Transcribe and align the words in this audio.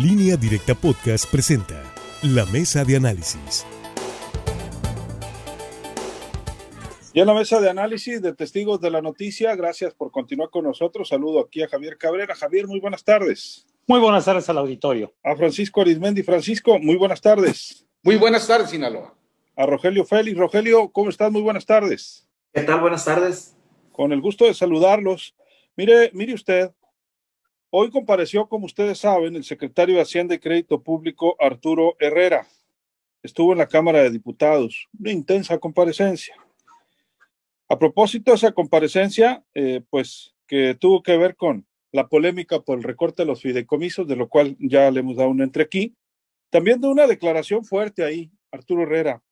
Línea 0.00 0.38
Directa 0.38 0.74
Podcast 0.74 1.30
presenta 1.30 1.82
La 2.22 2.46
Mesa 2.46 2.82
de 2.82 2.96
Análisis. 2.96 3.66
Y 7.12 7.20
en 7.20 7.26
la 7.26 7.34
mesa 7.34 7.60
de 7.60 7.68
análisis 7.68 8.22
de 8.22 8.32
testigos 8.32 8.80
de 8.80 8.90
la 8.90 9.02
noticia, 9.02 9.54
gracias 9.54 9.92
por 9.92 10.10
continuar 10.10 10.48
con 10.48 10.64
nosotros. 10.64 11.08
Saludo 11.08 11.40
aquí 11.40 11.62
a 11.62 11.68
Javier 11.68 11.98
Cabrera. 11.98 12.34
Javier, 12.34 12.66
muy 12.66 12.80
buenas 12.80 13.04
tardes. 13.04 13.66
Muy 13.86 14.00
buenas 14.00 14.24
tardes 14.24 14.48
al 14.48 14.56
auditorio. 14.56 15.12
A 15.22 15.36
Francisco 15.36 15.82
Arizmendi. 15.82 16.22
Francisco, 16.22 16.78
muy 16.78 16.96
buenas 16.96 17.20
tardes. 17.20 17.84
Muy 18.02 18.16
buenas 18.16 18.46
tardes, 18.46 18.70
Sinaloa. 18.70 19.14
A 19.56 19.66
Rogelio 19.66 20.06
Félix. 20.06 20.38
Rogelio, 20.38 20.88
¿cómo 20.88 21.10
estás? 21.10 21.30
Muy 21.30 21.42
buenas 21.42 21.66
tardes. 21.66 22.26
¿Qué 22.54 22.62
tal? 22.62 22.80
Buenas 22.80 23.04
tardes. 23.04 23.58
Con 23.92 24.12
el 24.12 24.22
gusto 24.22 24.46
de 24.46 24.54
saludarlos. 24.54 25.34
Mire, 25.76 26.10
mire 26.14 26.32
usted, 26.32 26.70
hoy 27.74 27.90
compareció, 27.90 28.48
como 28.48 28.66
ustedes 28.66 28.98
saben, 28.98 29.34
el 29.34 29.44
secretario 29.44 29.96
de 29.96 30.02
Hacienda 30.02 30.34
y 30.34 30.38
Crédito 30.38 30.82
Público, 30.82 31.36
Arturo 31.40 31.96
Herrera. 31.98 32.46
Estuvo 33.22 33.52
en 33.52 33.58
la 33.58 33.66
Cámara 33.66 34.02
de 34.02 34.10
Diputados. 34.10 34.88
Una 34.98 35.10
intensa 35.10 35.58
comparecencia. 35.58 36.36
A 37.68 37.78
propósito 37.78 38.30
de 38.30 38.36
esa 38.36 38.52
comparecencia, 38.52 39.42
eh, 39.54 39.80
pues 39.88 40.34
que 40.46 40.74
tuvo 40.74 41.02
que 41.02 41.16
ver 41.16 41.34
con 41.34 41.66
la 41.92 42.08
polémica 42.08 42.60
por 42.60 42.76
el 42.76 42.84
recorte 42.84 43.22
de 43.22 43.26
los 43.26 43.40
fideicomisos, 43.40 44.06
de 44.06 44.16
lo 44.16 44.28
cual 44.28 44.54
ya 44.58 44.90
le 44.90 45.00
hemos 45.00 45.16
dado 45.16 45.30
un 45.30 45.40
entre 45.40 45.62
aquí. 45.62 45.96
También 46.50 46.78
de 46.78 46.88
una 46.88 47.06
declaración 47.06 47.64
fuerte 47.64 48.04
ahí, 48.04 48.30
Arturo 48.50 48.82
Herrera. 48.82 49.22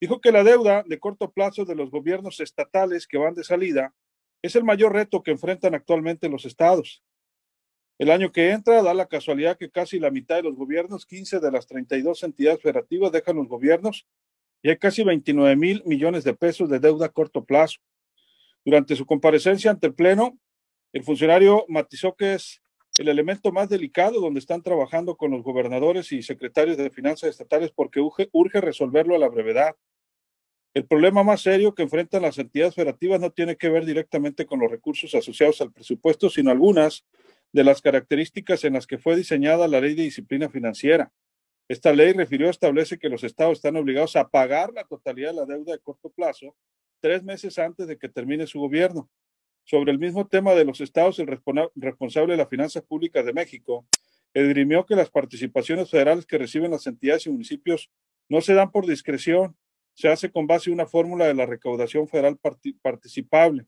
Dijo 0.00 0.20
que 0.20 0.30
la 0.30 0.44
deuda 0.44 0.84
de 0.86 1.00
corto 1.00 1.32
plazo 1.32 1.64
de 1.64 1.74
los 1.74 1.90
gobiernos 1.90 2.38
estatales 2.38 3.08
que 3.08 3.18
van 3.18 3.34
de 3.34 3.42
salida 3.42 3.94
es 4.42 4.54
el 4.54 4.62
mayor 4.62 4.92
reto 4.92 5.24
que 5.24 5.32
enfrentan 5.32 5.74
actualmente 5.74 6.28
los 6.28 6.44
estados. 6.44 7.02
El 8.00 8.10
año 8.10 8.32
que 8.32 8.50
entra 8.50 8.82
da 8.82 8.94
la 8.94 9.04
casualidad 9.04 9.58
que 9.58 9.68
casi 9.68 9.98
la 9.98 10.10
mitad 10.10 10.36
de 10.36 10.42
los 10.44 10.56
gobiernos, 10.56 11.04
15 11.04 11.38
de 11.38 11.52
las 11.52 11.66
32 11.66 12.22
entidades 12.22 12.62
federativas, 12.62 13.12
dejan 13.12 13.36
los 13.36 13.46
gobiernos 13.46 14.06
y 14.62 14.70
hay 14.70 14.78
casi 14.78 15.04
29 15.04 15.54
mil 15.54 15.82
millones 15.84 16.24
de 16.24 16.32
pesos 16.32 16.70
de 16.70 16.78
deuda 16.78 17.04
a 17.04 17.08
corto 17.10 17.44
plazo. 17.44 17.78
Durante 18.64 18.96
su 18.96 19.04
comparecencia 19.04 19.70
ante 19.70 19.88
el 19.88 19.94
Pleno, 19.94 20.38
el 20.94 21.04
funcionario 21.04 21.66
matizó 21.68 22.14
que 22.16 22.32
es 22.32 22.62
el 22.96 23.08
elemento 23.08 23.52
más 23.52 23.68
delicado 23.68 24.18
donde 24.18 24.40
están 24.40 24.62
trabajando 24.62 25.18
con 25.18 25.32
los 25.32 25.42
gobernadores 25.42 26.10
y 26.12 26.22
secretarios 26.22 26.78
de 26.78 26.88
finanzas 26.88 27.28
estatales 27.28 27.70
porque 27.70 28.00
urge, 28.00 28.60
resolverlo 28.62 29.14
a 29.14 29.18
la 29.18 29.28
brevedad. 29.28 29.76
El 30.72 30.86
problema 30.86 31.22
más 31.22 31.42
serio 31.42 31.74
que 31.74 31.82
enfrentan 31.82 32.22
las 32.22 32.38
entidades 32.38 32.76
federativas 32.76 33.20
no 33.20 33.30
tiene 33.30 33.56
que 33.56 33.68
ver 33.68 33.84
directamente 33.84 34.46
con 34.46 34.58
los 34.58 34.70
recursos 34.70 35.14
asociados 35.14 35.60
al 35.60 35.70
presupuesto, 35.70 36.30
sino 36.30 36.50
algunas 36.50 37.04
de 37.52 37.64
las 37.64 37.80
características 37.80 38.64
en 38.64 38.74
las 38.74 38.86
que 38.86 38.98
fue 38.98 39.16
diseñada 39.16 39.68
la 39.68 39.80
ley 39.80 39.94
de 39.94 40.04
disciplina 40.04 40.48
financiera. 40.48 41.12
Esta 41.68 41.92
ley 41.92 42.12
refirió 42.12 42.50
establece 42.50 42.98
que 42.98 43.08
los 43.08 43.24
estados 43.24 43.58
están 43.58 43.76
obligados 43.76 44.16
a 44.16 44.28
pagar 44.28 44.72
la 44.72 44.84
totalidad 44.84 45.30
de 45.30 45.36
la 45.36 45.46
deuda 45.46 45.72
de 45.72 45.78
corto 45.78 46.10
plazo 46.10 46.56
tres 47.00 47.22
meses 47.22 47.58
antes 47.58 47.86
de 47.86 47.98
que 47.98 48.08
termine 48.08 48.46
su 48.46 48.60
gobierno. 48.60 49.10
Sobre 49.64 49.92
el 49.92 49.98
mismo 49.98 50.26
tema 50.26 50.54
de 50.54 50.64
los 50.64 50.80
estados, 50.80 51.18
el 51.18 51.26
responsable 51.26 52.32
de 52.32 52.36
la 52.36 52.46
finanzas 52.46 52.82
públicas 52.82 53.24
de 53.24 53.32
México 53.32 53.86
esgrimió 54.34 54.84
que 54.86 54.96
las 54.96 55.10
participaciones 55.10 55.90
federales 55.90 56.26
que 56.26 56.38
reciben 56.38 56.70
las 56.70 56.86
entidades 56.86 57.26
y 57.26 57.30
municipios 57.30 57.90
no 58.28 58.40
se 58.40 58.54
dan 58.54 58.70
por 58.70 58.86
discreción, 58.86 59.56
se 59.94 60.08
hace 60.08 60.30
con 60.30 60.46
base 60.46 60.70
en 60.70 60.74
una 60.74 60.86
fórmula 60.86 61.26
de 61.26 61.34
la 61.34 61.46
recaudación 61.46 62.08
federal 62.08 62.38
participable. 62.82 63.66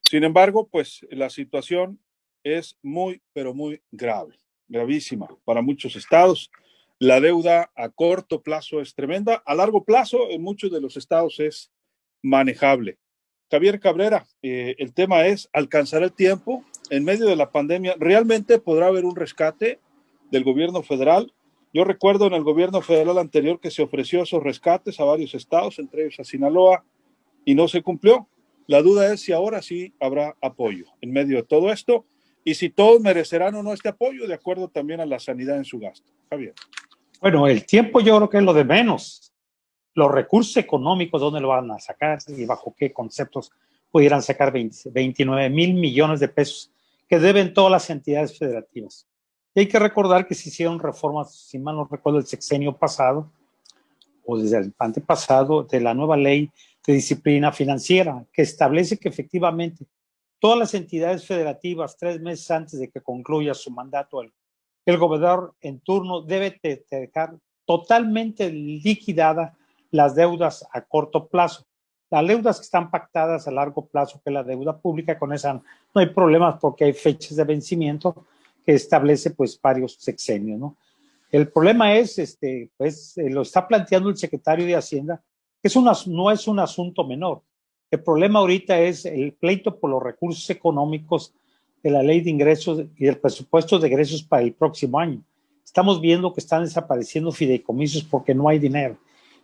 Sin 0.00 0.24
embargo, 0.24 0.68
pues 0.68 1.06
la 1.10 1.28
situación 1.28 2.00
es 2.44 2.78
muy, 2.82 3.22
pero 3.32 3.54
muy 3.54 3.82
grave 3.90 4.40
gravísima 4.70 5.28
para 5.44 5.60
muchos 5.60 5.96
estados. 5.96 6.50
La 6.98 7.20
deuda 7.20 7.70
a 7.74 7.88
corto 7.90 8.42
plazo 8.42 8.80
es 8.80 8.94
tremenda, 8.94 9.42
a 9.44 9.54
largo 9.54 9.84
plazo 9.84 10.30
en 10.30 10.42
muchos 10.42 10.70
de 10.70 10.80
los 10.80 10.96
estados 10.96 11.40
es 11.40 11.70
manejable. 12.22 12.98
Javier 13.50 13.80
Cabrera, 13.80 14.26
eh, 14.42 14.76
el 14.78 14.94
tema 14.94 15.26
es 15.26 15.48
alcanzar 15.52 16.02
el 16.02 16.12
tiempo 16.12 16.64
en 16.88 17.04
medio 17.04 17.26
de 17.26 17.36
la 17.36 17.50
pandemia. 17.50 17.96
¿Realmente 17.98 18.58
podrá 18.58 18.86
haber 18.86 19.04
un 19.04 19.16
rescate 19.16 19.80
del 20.30 20.44
gobierno 20.44 20.82
federal? 20.82 21.32
Yo 21.72 21.84
recuerdo 21.84 22.26
en 22.26 22.34
el 22.34 22.44
gobierno 22.44 22.80
federal 22.80 23.18
anterior 23.18 23.60
que 23.60 23.70
se 23.70 23.82
ofreció 23.82 24.22
esos 24.22 24.42
rescates 24.42 25.00
a 25.00 25.04
varios 25.04 25.34
estados, 25.34 25.78
entre 25.78 26.02
ellos 26.02 26.20
a 26.20 26.24
Sinaloa, 26.24 26.84
y 27.44 27.54
no 27.54 27.66
se 27.66 27.82
cumplió. 27.82 28.28
La 28.66 28.82
duda 28.82 29.12
es 29.12 29.22
si 29.22 29.32
ahora 29.32 29.62
sí 29.62 29.94
habrá 29.98 30.36
apoyo 30.40 30.86
en 31.00 31.12
medio 31.12 31.38
de 31.38 31.42
todo 31.42 31.72
esto 31.72 32.04
y 32.44 32.54
si 32.54 32.70
todos 32.70 33.00
merecerán 33.00 33.54
o 33.54 33.62
no 33.62 33.72
este 33.72 33.88
apoyo, 33.88 34.26
de 34.26 34.34
acuerdo 34.34 34.68
también 34.68 35.00
a 35.00 35.06
la 35.06 35.18
sanidad 35.18 35.56
en 35.56 35.64
su 35.64 35.78
gasto. 35.78 36.10
Javier. 36.30 36.54
Bueno, 37.20 37.46
el 37.46 37.66
tiempo 37.66 38.00
yo 38.00 38.16
creo 38.16 38.30
que 38.30 38.38
es 38.38 38.42
lo 38.42 38.54
de 38.54 38.64
menos. 38.64 39.32
Los 39.94 40.10
recursos 40.10 40.56
económicos, 40.56 41.20
¿dónde 41.20 41.40
lo 41.40 41.48
van 41.48 41.70
a 41.70 41.78
sacar 41.78 42.18
y 42.28 42.44
bajo 42.46 42.74
qué 42.76 42.92
conceptos 42.92 43.50
pudieran 43.90 44.22
sacar 44.22 44.52
29 44.52 45.50
mil 45.50 45.74
millones 45.74 46.20
de 46.20 46.28
pesos 46.28 46.72
que 47.08 47.18
deben 47.18 47.52
todas 47.52 47.72
las 47.72 47.90
entidades 47.90 48.38
federativas? 48.38 49.06
Y 49.54 49.60
hay 49.60 49.68
que 49.68 49.78
recordar 49.78 50.26
que 50.26 50.34
se 50.34 50.48
hicieron 50.48 50.78
reformas, 50.78 51.34
si 51.34 51.58
mal 51.58 51.76
no 51.76 51.88
recuerdo, 51.90 52.20
el 52.20 52.26
sexenio 52.26 52.76
pasado 52.76 53.30
o 54.24 54.38
desde 54.38 54.58
el 54.58 54.74
antepasado 54.78 55.64
de 55.64 55.80
la 55.80 55.92
nueva 55.92 56.16
ley 56.16 56.50
de 56.86 56.94
disciplina 56.94 57.52
financiera 57.52 58.24
que 58.32 58.42
establece 58.42 58.96
que 58.96 59.08
efectivamente 59.08 59.84
todas 60.40 60.58
las 60.58 60.74
entidades 60.74 61.24
federativas, 61.26 61.96
tres 61.96 62.20
meses 62.20 62.50
antes 62.50 62.80
de 62.80 62.90
que 62.90 63.00
concluya 63.00 63.54
su 63.54 63.70
mandato, 63.70 64.22
el, 64.22 64.32
el 64.86 64.98
gobernador 64.98 65.54
en 65.60 65.80
turno 65.80 66.22
debe 66.22 66.58
dejar 66.90 67.36
totalmente 67.64 68.50
liquidada 68.50 69.56
las 69.90 70.14
deudas 70.14 70.66
a 70.72 70.80
corto 70.80 71.28
plazo. 71.28 71.66
Las 72.10 72.26
deudas 72.26 72.58
que 72.58 72.64
están 72.64 72.90
pactadas 72.90 73.46
a 73.46 73.52
largo 73.52 73.86
plazo, 73.86 74.20
que 74.24 74.32
la 74.32 74.42
deuda 74.42 74.76
pública, 74.76 75.16
con 75.16 75.32
esa 75.32 75.54
no 75.54 75.62
hay 75.94 76.06
problemas 76.06 76.56
porque 76.60 76.86
hay 76.86 76.92
fechas 76.92 77.36
de 77.36 77.44
vencimiento 77.44 78.26
que 78.64 78.72
establece 78.72 79.30
pues 79.30 79.60
varios 79.60 79.94
sexenios, 80.00 80.58
¿no? 80.58 80.76
El 81.30 81.48
problema 81.48 81.94
es, 81.94 82.18
este, 82.18 82.70
pues, 82.76 83.16
eh, 83.16 83.30
lo 83.30 83.42
está 83.42 83.68
planteando 83.68 84.08
el 84.08 84.16
secretario 84.16 84.66
de 84.66 84.74
Hacienda, 84.74 85.22
que 85.62 85.68
es 85.68 85.76
una, 85.76 85.92
no 86.06 86.30
es 86.30 86.48
un 86.48 86.58
asunto 86.58 87.04
menor. 87.04 87.42
El 87.90 88.04
problema 88.04 88.38
ahorita 88.38 88.78
es 88.78 89.04
el 89.04 89.32
pleito 89.32 89.80
por 89.80 89.90
los 89.90 90.00
recursos 90.00 90.48
económicos 90.48 91.34
de 91.82 91.90
la 91.90 92.04
ley 92.04 92.20
de 92.20 92.30
ingresos 92.30 92.84
y 92.96 93.04
del 93.04 93.18
presupuesto 93.18 93.80
de 93.80 93.88
ingresos 93.88 94.22
para 94.22 94.42
el 94.42 94.52
próximo 94.52 95.00
año. 95.00 95.24
Estamos 95.64 96.00
viendo 96.00 96.32
que 96.32 96.40
están 96.40 96.62
desapareciendo 96.62 97.32
fideicomisos 97.32 98.04
porque 98.04 98.32
no 98.32 98.48
hay 98.48 98.60
dinero. 98.60 98.96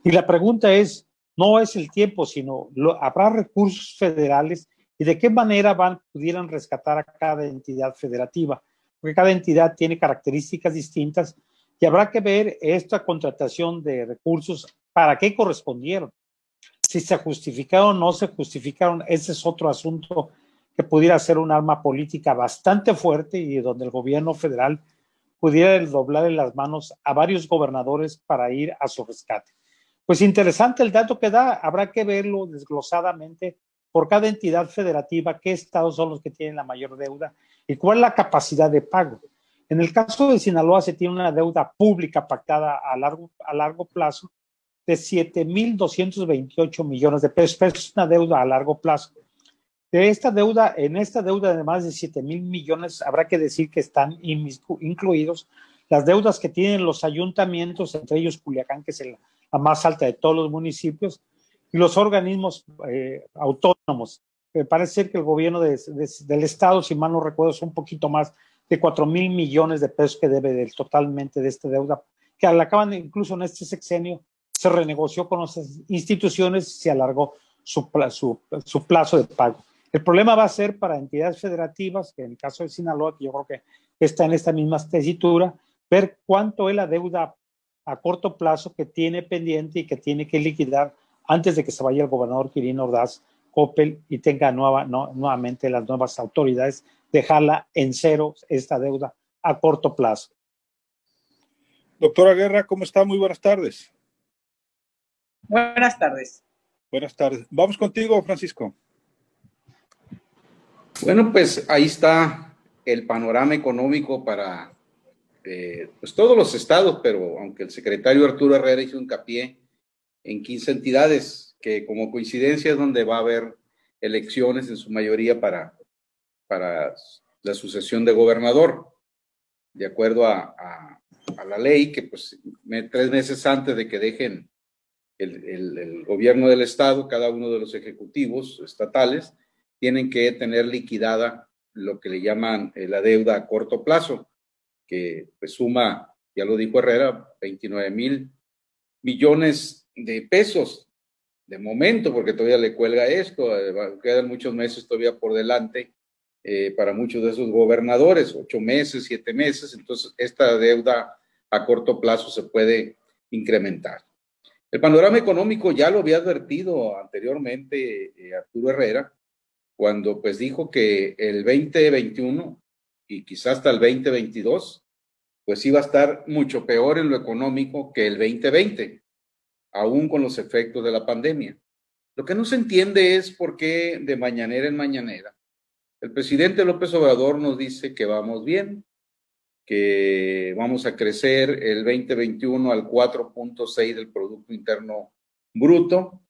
Y 0.04 0.12
la 0.12 0.24
pregunta 0.24 0.72
es, 0.72 1.08
no 1.36 1.58
es 1.58 1.74
el 1.74 1.90
tiempo, 1.90 2.24
sino 2.24 2.68
habrá 3.00 3.30
recursos 3.30 3.96
federales 3.98 4.68
y 4.96 5.04
de 5.04 5.18
qué 5.18 5.28
manera 5.28 5.74
van 5.74 6.00
pudieran 6.12 6.48
rescatar 6.48 6.98
a 6.98 7.04
cada 7.04 7.44
entidad 7.46 7.94
federativa, 7.94 8.62
porque 9.00 9.14
cada 9.14 9.32
entidad 9.32 9.74
tiene 9.76 9.98
características 9.98 10.72
distintas 10.72 11.34
y 11.80 11.86
habrá 11.86 12.12
que 12.12 12.20
ver 12.20 12.58
esta 12.60 13.04
contratación 13.04 13.82
de 13.82 14.06
recursos 14.06 14.66
para 14.92 15.18
qué 15.18 15.34
correspondieron 15.34 16.12
si 16.88 17.00
se 17.00 17.16
justificaron 17.16 17.96
o 17.96 17.98
no 17.98 18.12
se 18.12 18.28
justificaron, 18.28 19.02
ese 19.08 19.32
es 19.32 19.44
otro 19.44 19.68
asunto 19.68 20.30
que 20.76 20.84
pudiera 20.84 21.18
ser 21.18 21.38
un 21.38 21.50
arma 21.50 21.82
política 21.82 22.34
bastante 22.34 22.94
fuerte 22.94 23.38
y 23.38 23.56
donde 23.60 23.86
el 23.86 23.90
gobierno 23.90 24.34
federal 24.34 24.80
pudiera 25.40 25.84
doblar 25.86 26.26
en 26.26 26.36
las 26.36 26.54
manos 26.54 26.94
a 27.02 27.12
varios 27.12 27.48
gobernadores 27.48 28.18
para 28.26 28.52
ir 28.52 28.74
a 28.78 28.88
su 28.88 29.04
rescate. 29.04 29.52
Pues 30.04 30.20
interesante 30.20 30.82
el 30.82 30.92
dato 30.92 31.18
que 31.18 31.30
da, 31.30 31.54
habrá 31.54 31.90
que 31.90 32.04
verlo 32.04 32.46
desglosadamente 32.46 33.58
por 33.90 34.08
cada 34.08 34.28
entidad 34.28 34.68
federativa, 34.68 35.38
qué 35.40 35.52
estados 35.52 35.96
son 35.96 36.10
los 36.10 36.20
que 36.20 36.30
tienen 36.30 36.56
la 36.56 36.64
mayor 36.64 36.96
deuda 36.96 37.34
y 37.66 37.76
cuál 37.76 37.98
es 37.98 38.02
la 38.02 38.14
capacidad 38.14 38.70
de 38.70 38.82
pago. 38.82 39.20
En 39.68 39.80
el 39.80 39.92
caso 39.92 40.30
de 40.30 40.38
Sinaloa 40.38 40.80
se 40.80 40.92
tiene 40.92 41.14
una 41.14 41.32
deuda 41.32 41.72
pública 41.76 42.26
pactada 42.28 42.78
a 42.84 42.96
largo, 42.96 43.30
a 43.44 43.54
largo 43.54 43.84
plazo 43.86 44.30
de 44.86 44.94
7.228 44.94 46.84
millones 46.84 47.22
de 47.22 47.28
pesos. 47.28 47.60
Es 47.74 47.92
una 47.96 48.06
deuda 48.06 48.40
a 48.40 48.44
largo 48.44 48.78
plazo. 48.78 49.10
De 49.90 50.08
esta 50.08 50.30
deuda, 50.30 50.74
en 50.76 50.96
esta 50.96 51.22
deuda 51.22 51.56
de 51.56 51.64
más 51.64 51.84
de 51.84 51.92
7 51.92 52.22
mil 52.22 52.42
millones, 52.42 53.02
habrá 53.02 53.26
que 53.28 53.38
decir 53.38 53.70
que 53.70 53.80
están 53.80 54.18
incluidos 54.20 55.48
las 55.88 56.04
deudas 56.04 56.38
que 56.40 56.48
tienen 56.48 56.84
los 56.84 57.04
ayuntamientos, 57.04 57.94
entre 57.94 58.18
ellos 58.18 58.38
Culiacán, 58.38 58.82
que 58.82 58.90
es 58.90 59.02
la 59.52 59.58
más 59.58 59.86
alta 59.86 60.04
de 60.04 60.12
todos 60.12 60.34
los 60.34 60.50
municipios, 60.50 61.20
y 61.72 61.78
los 61.78 61.96
organismos 61.96 62.64
eh, 62.88 63.26
autónomos. 63.34 64.22
Me 64.52 64.64
parece 64.64 64.94
ser 64.94 65.10
que 65.10 65.18
el 65.18 65.24
gobierno 65.24 65.60
del 65.60 66.42
Estado, 66.42 66.82
si 66.82 66.94
mal 66.94 67.12
no 67.12 67.20
recuerdo, 67.20 67.52
es 67.52 67.62
un 67.62 67.74
poquito 67.74 68.08
más 68.08 68.32
de 68.68 68.80
4 68.80 69.06
mil 69.06 69.30
millones 69.30 69.80
de 69.80 69.88
pesos 69.88 70.18
que 70.20 70.28
debe 70.28 70.52
del, 70.52 70.74
totalmente 70.74 71.40
de 71.40 71.48
esta 71.48 71.68
deuda, 71.68 72.02
que 72.38 72.52
la 72.52 72.64
acaban 72.64 72.92
incluso 72.92 73.34
en 73.34 73.42
este 73.42 73.64
sexenio 73.64 74.22
se 74.66 74.74
renegoció 74.74 75.28
con 75.28 75.40
las 75.40 75.56
instituciones 75.88 76.68
y 76.68 76.80
se 76.80 76.90
alargó 76.90 77.34
su, 77.62 77.88
su, 78.64 78.84
plazo 78.84 79.16
de 79.18 79.24
pago. 79.24 79.58
El 79.92 80.02
problema 80.02 80.34
va 80.34 80.44
a 80.44 80.48
ser 80.48 80.78
para 80.78 80.98
entidades 80.98 81.40
federativas, 81.40 82.12
que 82.12 82.24
en 82.24 82.32
el 82.32 82.36
caso 82.36 82.64
de 82.64 82.68
Sinaloa, 82.68 83.16
que 83.16 83.24
yo 83.24 83.32
creo 83.32 83.46
que 83.46 83.62
está 84.00 84.24
en 84.24 84.32
esta 84.32 84.52
misma 84.52 84.78
tesitura, 84.88 85.54
ver 85.88 86.18
cuánto 86.26 86.68
es 86.68 86.74
la 86.74 86.86
deuda 86.86 87.34
a 87.84 87.96
corto 87.96 88.36
plazo 88.36 88.74
que 88.74 88.84
tiene 88.84 89.22
pendiente 89.22 89.80
y 89.80 89.86
que 89.86 89.96
tiene 89.96 90.26
que 90.26 90.40
liquidar 90.40 90.92
antes 91.28 91.54
de 91.54 91.64
que 91.64 91.70
se 91.70 91.84
vaya 91.84 92.02
el 92.02 92.08
gobernador 92.08 92.50
Quirino 92.50 92.84
Ordaz 92.84 93.22
Coppel 93.52 94.02
y 94.08 94.18
tenga 94.18 94.50
nueva, 94.52 94.84
nuevamente 94.84 95.70
las 95.70 95.86
nuevas 95.88 96.18
autoridades, 96.18 96.84
dejarla 97.12 97.68
en 97.72 97.94
cero 97.94 98.34
esta 98.48 98.78
deuda 98.78 99.14
a 99.42 99.58
corto 99.60 99.94
plazo. 99.94 100.30
Doctora 101.98 102.34
Guerra, 102.34 102.66
¿cómo 102.66 102.84
está? 102.84 103.04
Muy 103.04 103.16
buenas 103.16 103.40
tardes. 103.40 103.95
Buenas 105.48 105.98
tardes. 105.98 106.42
Buenas 106.90 107.14
tardes. 107.14 107.46
Vamos 107.50 107.76
contigo, 107.76 108.22
Francisco. 108.22 108.74
Bueno, 111.02 111.30
pues 111.30 111.66
ahí 111.68 111.84
está 111.84 112.54
el 112.84 113.06
panorama 113.06 113.54
económico 113.54 114.24
para 114.24 114.72
eh, 115.44 115.90
pues 116.00 116.14
todos 116.14 116.36
los 116.36 116.54
estados, 116.54 117.00
pero 117.02 117.38
aunque 117.38 117.64
el 117.64 117.70
secretario 117.70 118.24
Arturo 118.24 118.56
Herrera 118.56 118.82
hizo 118.82 118.98
hincapié 118.98 119.58
en 120.24 120.42
15 120.42 120.72
entidades, 120.72 121.56
que 121.60 121.86
como 121.86 122.10
coincidencia 122.10 122.72
es 122.72 122.78
donde 122.78 123.04
va 123.04 123.16
a 123.16 123.20
haber 123.20 123.56
elecciones 124.00 124.68
en 124.68 124.76
su 124.76 124.90
mayoría 124.90 125.40
para, 125.40 125.76
para 126.46 126.94
la 127.42 127.54
sucesión 127.54 128.04
de 128.04 128.12
gobernador, 128.12 128.88
de 129.72 129.86
acuerdo 129.86 130.26
a, 130.26 130.54
la 131.46 131.58
ley, 131.58 131.92
que 131.92 132.02
pues 132.02 132.38
tres 132.90 133.10
meses 133.10 133.44
antes 133.46 133.76
de 133.76 133.88
que 133.88 133.98
dejen 133.98 134.48
el, 135.18 136.04
gobierno 136.04 136.48
del 136.48 136.62
estado, 136.62 137.08
cada 137.08 137.30
uno 137.30 137.50
de 137.50 137.60
los 137.60 137.74
ejecutivos 137.74 138.60
estatales, 138.64 139.34
tienen 139.78 140.10
que 140.10 140.32
tener 140.32 140.66
liquidada 140.66 141.48
lo 141.74 142.00
que 142.00 142.08
le 142.08 142.22
llaman 142.22 142.72
eh, 142.74 142.88
la 142.88 143.02
deuda 143.02 143.36
a 143.36 143.46
corto 143.46 143.84
plazo, 143.84 144.28
que 144.86 145.28
pues 145.38 145.52
suma, 145.52 146.12
ya 146.34 146.44
lo 146.44 146.56
dijo 146.56 146.78
Herrera, 146.78 147.28
29 147.40 147.90
mil 147.90 148.30
millones 149.02 149.88
de 149.94 150.22
pesos 150.22 150.88
de 151.46 151.58
momento, 151.58 152.12
porque 152.12 152.32
todavía 152.32 152.58
le 152.58 152.74
cuelga 152.74 153.06
esto, 153.06 153.56
eh, 153.56 153.98
quedan 154.02 154.28
muchos 154.28 154.54
meses 154.54 154.86
todavía 154.88 155.18
por 155.18 155.32
delante 155.32 155.92
eh, 156.42 156.72
para 156.76 156.92
muchos 156.92 157.22
de 157.22 157.30
esos 157.30 157.50
gobernadores, 157.50 158.34
ocho 158.34 158.60
meses, 158.60 159.04
siete 159.04 159.32
meses, 159.32 159.74
entonces 159.74 160.14
esta 160.16 160.56
deuda 160.58 161.16
a 161.50 161.66
corto 161.66 162.00
plazo 162.00 162.30
se 162.30 162.44
puede 162.44 162.96
incrementar. 163.30 164.04
El 164.70 164.80
panorama 164.80 165.18
económico 165.18 165.72
ya 165.72 165.90
lo 165.90 166.00
había 166.00 166.18
advertido 166.18 166.98
anteriormente 166.98 168.12
eh, 168.16 168.34
Arturo 168.34 168.70
Herrera, 168.70 169.12
cuando 169.76 170.20
pues 170.20 170.38
dijo 170.38 170.70
que 170.70 171.14
el 171.18 171.44
2021 171.44 172.62
y 173.08 173.24
quizás 173.24 173.58
hasta 173.58 173.70
el 173.70 173.78
2022, 173.78 174.84
pues 175.44 175.64
iba 175.64 175.78
a 175.78 175.82
estar 175.82 176.24
mucho 176.26 176.66
peor 176.66 176.98
en 176.98 177.08
lo 177.08 177.16
económico 177.16 177.92
que 177.92 178.06
el 178.06 178.18
2020, 178.18 179.02
aún 179.72 180.08
con 180.08 180.22
los 180.22 180.38
efectos 180.38 180.84
de 180.84 180.90
la 180.90 181.06
pandemia. 181.06 181.56
Lo 182.16 182.24
que 182.24 182.34
no 182.34 182.44
se 182.44 182.56
entiende 182.56 183.16
es 183.16 183.30
por 183.30 183.56
qué 183.56 184.00
de 184.02 184.16
mañanera 184.16 184.66
en 184.66 184.76
mañanera 184.76 185.36
el 186.00 186.12
presidente 186.12 186.64
López 186.64 186.92
Obrador 186.94 187.38
nos 187.38 187.56
dice 187.56 187.94
que 187.94 188.04
vamos 188.04 188.44
bien, 188.44 188.84
que 189.66 190.54
vamos 190.56 190.86
a 190.86 190.94
crecer 190.94 191.62
el 191.62 191.84
2021 191.84 192.70
al 192.70 192.88
4.6 192.88 193.94
del 193.94 194.08
Producto 194.12 194.54
Interno 194.54 195.12
Bruto 195.52 196.22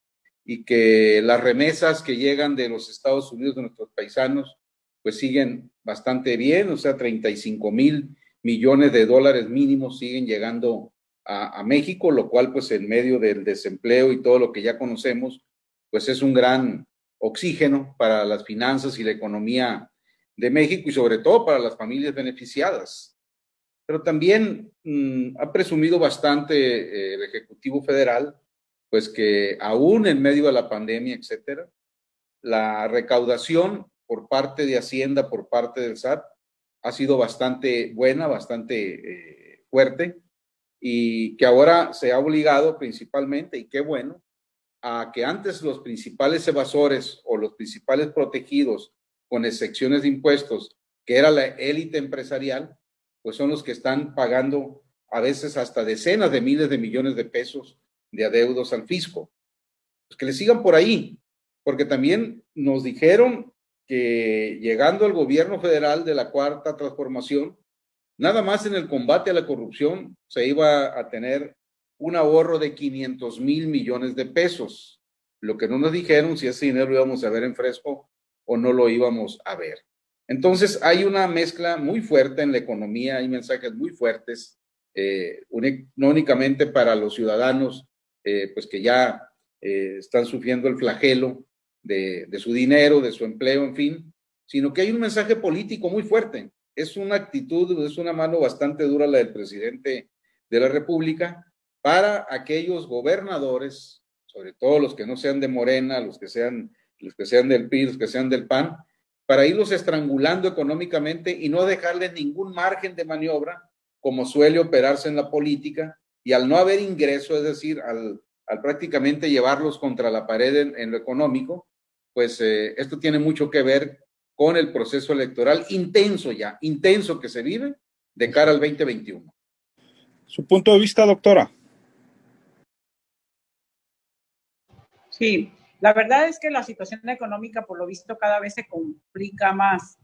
y 0.44 0.64
que 0.64 1.20
las 1.22 1.42
remesas 1.42 2.02
que 2.02 2.16
llegan 2.16 2.56
de 2.56 2.70
los 2.70 2.88
Estados 2.88 3.30
Unidos, 3.32 3.56
de 3.56 3.62
nuestros 3.62 3.90
paisanos, 3.94 4.56
pues 5.02 5.18
siguen 5.18 5.70
bastante 5.84 6.36
bien, 6.36 6.70
o 6.70 6.76
sea, 6.76 6.96
35 6.96 7.70
mil 7.70 8.16
millones 8.42 8.92
de 8.92 9.06
dólares 9.06 9.48
mínimos 9.48 9.98
siguen 9.98 10.24
llegando 10.24 10.92
a, 11.24 11.64
México, 11.64 12.12
lo 12.12 12.30
cual 12.30 12.52
pues 12.52 12.70
en 12.70 12.88
medio 12.88 13.18
del 13.18 13.42
desempleo 13.42 14.12
y 14.12 14.22
todo 14.22 14.38
lo 14.38 14.52
que 14.52 14.62
ya 14.62 14.78
conocemos, 14.78 15.44
pues 15.90 16.08
es 16.08 16.22
un 16.22 16.32
gran 16.32 16.86
oxígeno 17.18 17.96
para 17.98 18.24
las 18.24 18.44
finanzas 18.44 18.96
y 19.00 19.02
la 19.02 19.10
economía 19.10 19.90
de 20.36 20.50
México 20.50 20.88
y 20.88 20.92
sobre 20.92 21.18
todo 21.18 21.44
para 21.44 21.58
las 21.58 21.76
familias 21.76 22.14
beneficiadas. 22.14 23.15
Pero 23.86 24.02
también 24.02 24.72
mm, 24.84 25.36
ha 25.38 25.52
presumido 25.52 25.98
bastante 25.98 26.54
eh, 26.56 27.14
el 27.14 27.22
Ejecutivo 27.22 27.82
Federal, 27.82 28.36
pues 28.90 29.08
que 29.08 29.56
aún 29.60 30.06
en 30.06 30.20
medio 30.20 30.46
de 30.46 30.52
la 30.52 30.68
pandemia, 30.68 31.14
etcétera, 31.14 31.68
la 32.42 32.88
recaudación 32.88 33.86
por 34.06 34.28
parte 34.28 34.66
de 34.66 34.78
Hacienda, 34.78 35.28
por 35.28 35.48
parte 35.48 35.80
del 35.80 35.96
SAT, 35.96 36.24
ha 36.82 36.92
sido 36.92 37.18
bastante 37.18 37.92
buena, 37.94 38.26
bastante 38.26 38.94
eh, 38.94 39.64
fuerte, 39.70 40.20
y 40.80 41.36
que 41.36 41.46
ahora 41.46 41.92
se 41.92 42.12
ha 42.12 42.18
obligado 42.18 42.78
principalmente, 42.78 43.58
y 43.58 43.68
qué 43.68 43.80
bueno, 43.80 44.22
a 44.82 45.10
que 45.12 45.24
antes 45.24 45.62
los 45.62 45.80
principales 45.80 46.46
evasores 46.46 47.20
o 47.24 47.36
los 47.36 47.54
principales 47.54 48.08
protegidos 48.08 48.92
con 49.28 49.44
excepciones 49.44 50.02
de 50.02 50.08
impuestos, 50.08 50.76
que 51.04 51.16
era 51.16 51.30
la 51.30 51.44
élite 51.44 51.98
empresarial, 51.98 52.78
pues 53.26 53.34
son 53.34 53.50
los 53.50 53.64
que 53.64 53.72
están 53.72 54.14
pagando 54.14 54.84
a 55.10 55.18
veces 55.18 55.56
hasta 55.56 55.84
decenas 55.84 56.30
de 56.30 56.40
miles 56.40 56.70
de 56.70 56.78
millones 56.78 57.16
de 57.16 57.24
pesos 57.24 57.76
de 58.12 58.24
adeudos 58.24 58.72
al 58.72 58.86
fisco. 58.86 59.32
Pues 60.06 60.16
que 60.16 60.26
le 60.26 60.32
sigan 60.32 60.62
por 60.62 60.76
ahí, 60.76 61.18
porque 61.64 61.84
también 61.84 62.44
nos 62.54 62.84
dijeron 62.84 63.52
que 63.84 64.60
llegando 64.62 65.04
al 65.04 65.12
gobierno 65.12 65.60
federal 65.60 66.04
de 66.04 66.14
la 66.14 66.30
cuarta 66.30 66.76
transformación, 66.76 67.58
nada 68.16 68.42
más 68.42 68.64
en 68.64 68.76
el 68.76 68.86
combate 68.86 69.32
a 69.32 69.34
la 69.34 69.44
corrupción 69.44 70.16
se 70.28 70.46
iba 70.46 70.96
a 70.96 71.10
tener 71.10 71.56
un 71.98 72.14
ahorro 72.14 72.60
de 72.60 72.76
500 72.76 73.40
mil 73.40 73.66
millones 73.66 74.14
de 74.14 74.26
pesos. 74.26 75.00
Lo 75.40 75.58
que 75.58 75.66
no 75.66 75.78
nos 75.78 75.90
dijeron 75.90 76.38
si 76.38 76.46
ese 76.46 76.66
dinero 76.66 76.90
lo 76.90 76.94
íbamos 76.94 77.24
a 77.24 77.30
ver 77.30 77.42
en 77.42 77.56
fresco 77.56 78.08
o 78.44 78.56
no 78.56 78.72
lo 78.72 78.88
íbamos 78.88 79.40
a 79.44 79.56
ver. 79.56 79.80
Entonces 80.28 80.80
hay 80.82 81.04
una 81.04 81.28
mezcla 81.28 81.76
muy 81.76 82.00
fuerte 82.00 82.42
en 82.42 82.52
la 82.52 82.58
economía, 82.58 83.18
hay 83.18 83.28
mensajes 83.28 83.72
muy 83.74 83.90
fuertes, 83.90 84.58
eh, 84.94 85.42
no 85.94 86.08
únicamente 86.08 86.66
para 86.66 86.96
los 86.96 87.14
ciudadanos, 87.14 87.86
eh, 88.24 88.50
pues 88.54 88.66
que 88.66 88.82
ya 88.82 89.22
eh, 89.60 89.96
están 89.98 90.26
sufriendo 90.26 90.68
el 90.68 90.76
flagelo 90.76 91.46
de, 91.82 92.28
su 92.38 92.52
dinero, 92.52 93.00
de 93.00 93.12
su 93.12 93.24
empleo, 93.24 93.64
en 93.64 93.76
fin, 93.76 94.12
sino 94.44 94.72
que 94.72 94.80
hay 94.80 94.90
un 94.90 95.00
mensaje 95.00 95.36
político 95.36 95.88
muy 95.88 96.02
fuerte. 96.02 96.50
Es 96.74 96.96
una 96.96 97.14
actitud, 97.14 97.86
es 97.86 97.96
una 97.96 98.12
mano 98.12 98.40
bastante 98.40 98.84
dura 98.84 99.06
la 99.06 99.18
del 99.18 99.32
presidente 99.32 100.10
de 100.50 100.60
la 100.60 100.68
República 100.68 101.44
para 101.80 102.26
aquellos 102.28 102.88
gobernadores, 102.88 104.02
sobre 104.26 104.52
todo 104.52 104.80
los 104.80 104.94
que 104.94 105.06
no 105.06 105.16
sean 105.16 105.38
de 105.38 105.48
Morena, 105.48 106.00
los 106.00 106.18
que 106.18 106.28
sean, 106.28 106.74
los 106.98 107.14
que 107.14 107.26
sean 107.26 107.48
del 107.48 107.68
PRI, 107.68 107.86
los 107.86 107.98
que 107.98 108.08
sean 108.08 108.28
del 108.28 108.46
PAN, 108.46 108.76
para 109.26 109.46
irlos 109.46 109.72
estrangulando 109.72 110.48
económicamente 110.48 111.30
y 111.30 111.48
no 111.48 111.64
dejarles 111.64 112.12
ningún 112.12 112.52
margen 112.52 112.94
de 112.94 113.04
maniobra, 113.04 113.68
como 114.00 114.24
suele 114.24 114.58
operarse 114.58 115.08
en 115.08 115.16
la 115.16 115.30
política, 115.30 115.98
y 116.22 116.32
al 116.32 116.48
no 116.48 116.56
haber 116.56 116.80
ingreso, 116.80 117.36
es 117.36 117.42
decir, 117.42 117.80
al, 117.80 118.20
prácticamente 118.62 119.28
llevarlos 119.28 119.78
contra 119.78 120.10
la 120.10 120.26
pared 120.26 120.74
en 120.76 120.90
lo 120.90 120.96
económico, 120.96 121.66
pues 122.16 122.40
eh, 122.40 122.72
esto 122.78 122.98
tiene 122.98 123.18
mucho 123.18 123.50
que 123.50 123.62
ver 123.62 124.02
con 124.34 124.56
el 124.56 124.72
proceso 124.72 125.12
electoral 125.12 125.66
intenso 125.68 126.32
ya, 126.32 126.56
intenso 126.62 127.20
que 127.20 127.28
se 127.28 127.42
vive 127.42 127.74
de 128.14 128.30
cara 128.30 128.52
al 128.52 128.58
2021. 128.58 129.34
Su 130.24 130.46
punto 130.46 130.72
de 130.72 130.78
vista, 130.78 131.04
doctora. 131.04 131.50
Sí, 135.10 135.52
la 135.86 135.92
verdad 135.92 136.26
es 136.26 136.40
que 136.40 136.50
la 136.50 136.64
situación 136.64 137.08
económica, 137.08 137.64
por 137.64 137.78
lo 137.78 137.86
visto, 137.86 138.18
cada 138.18 138.40
vez 138.40 138.54
se 138.54 138.66
complica 138.66 139.52
más. 139.52 140.00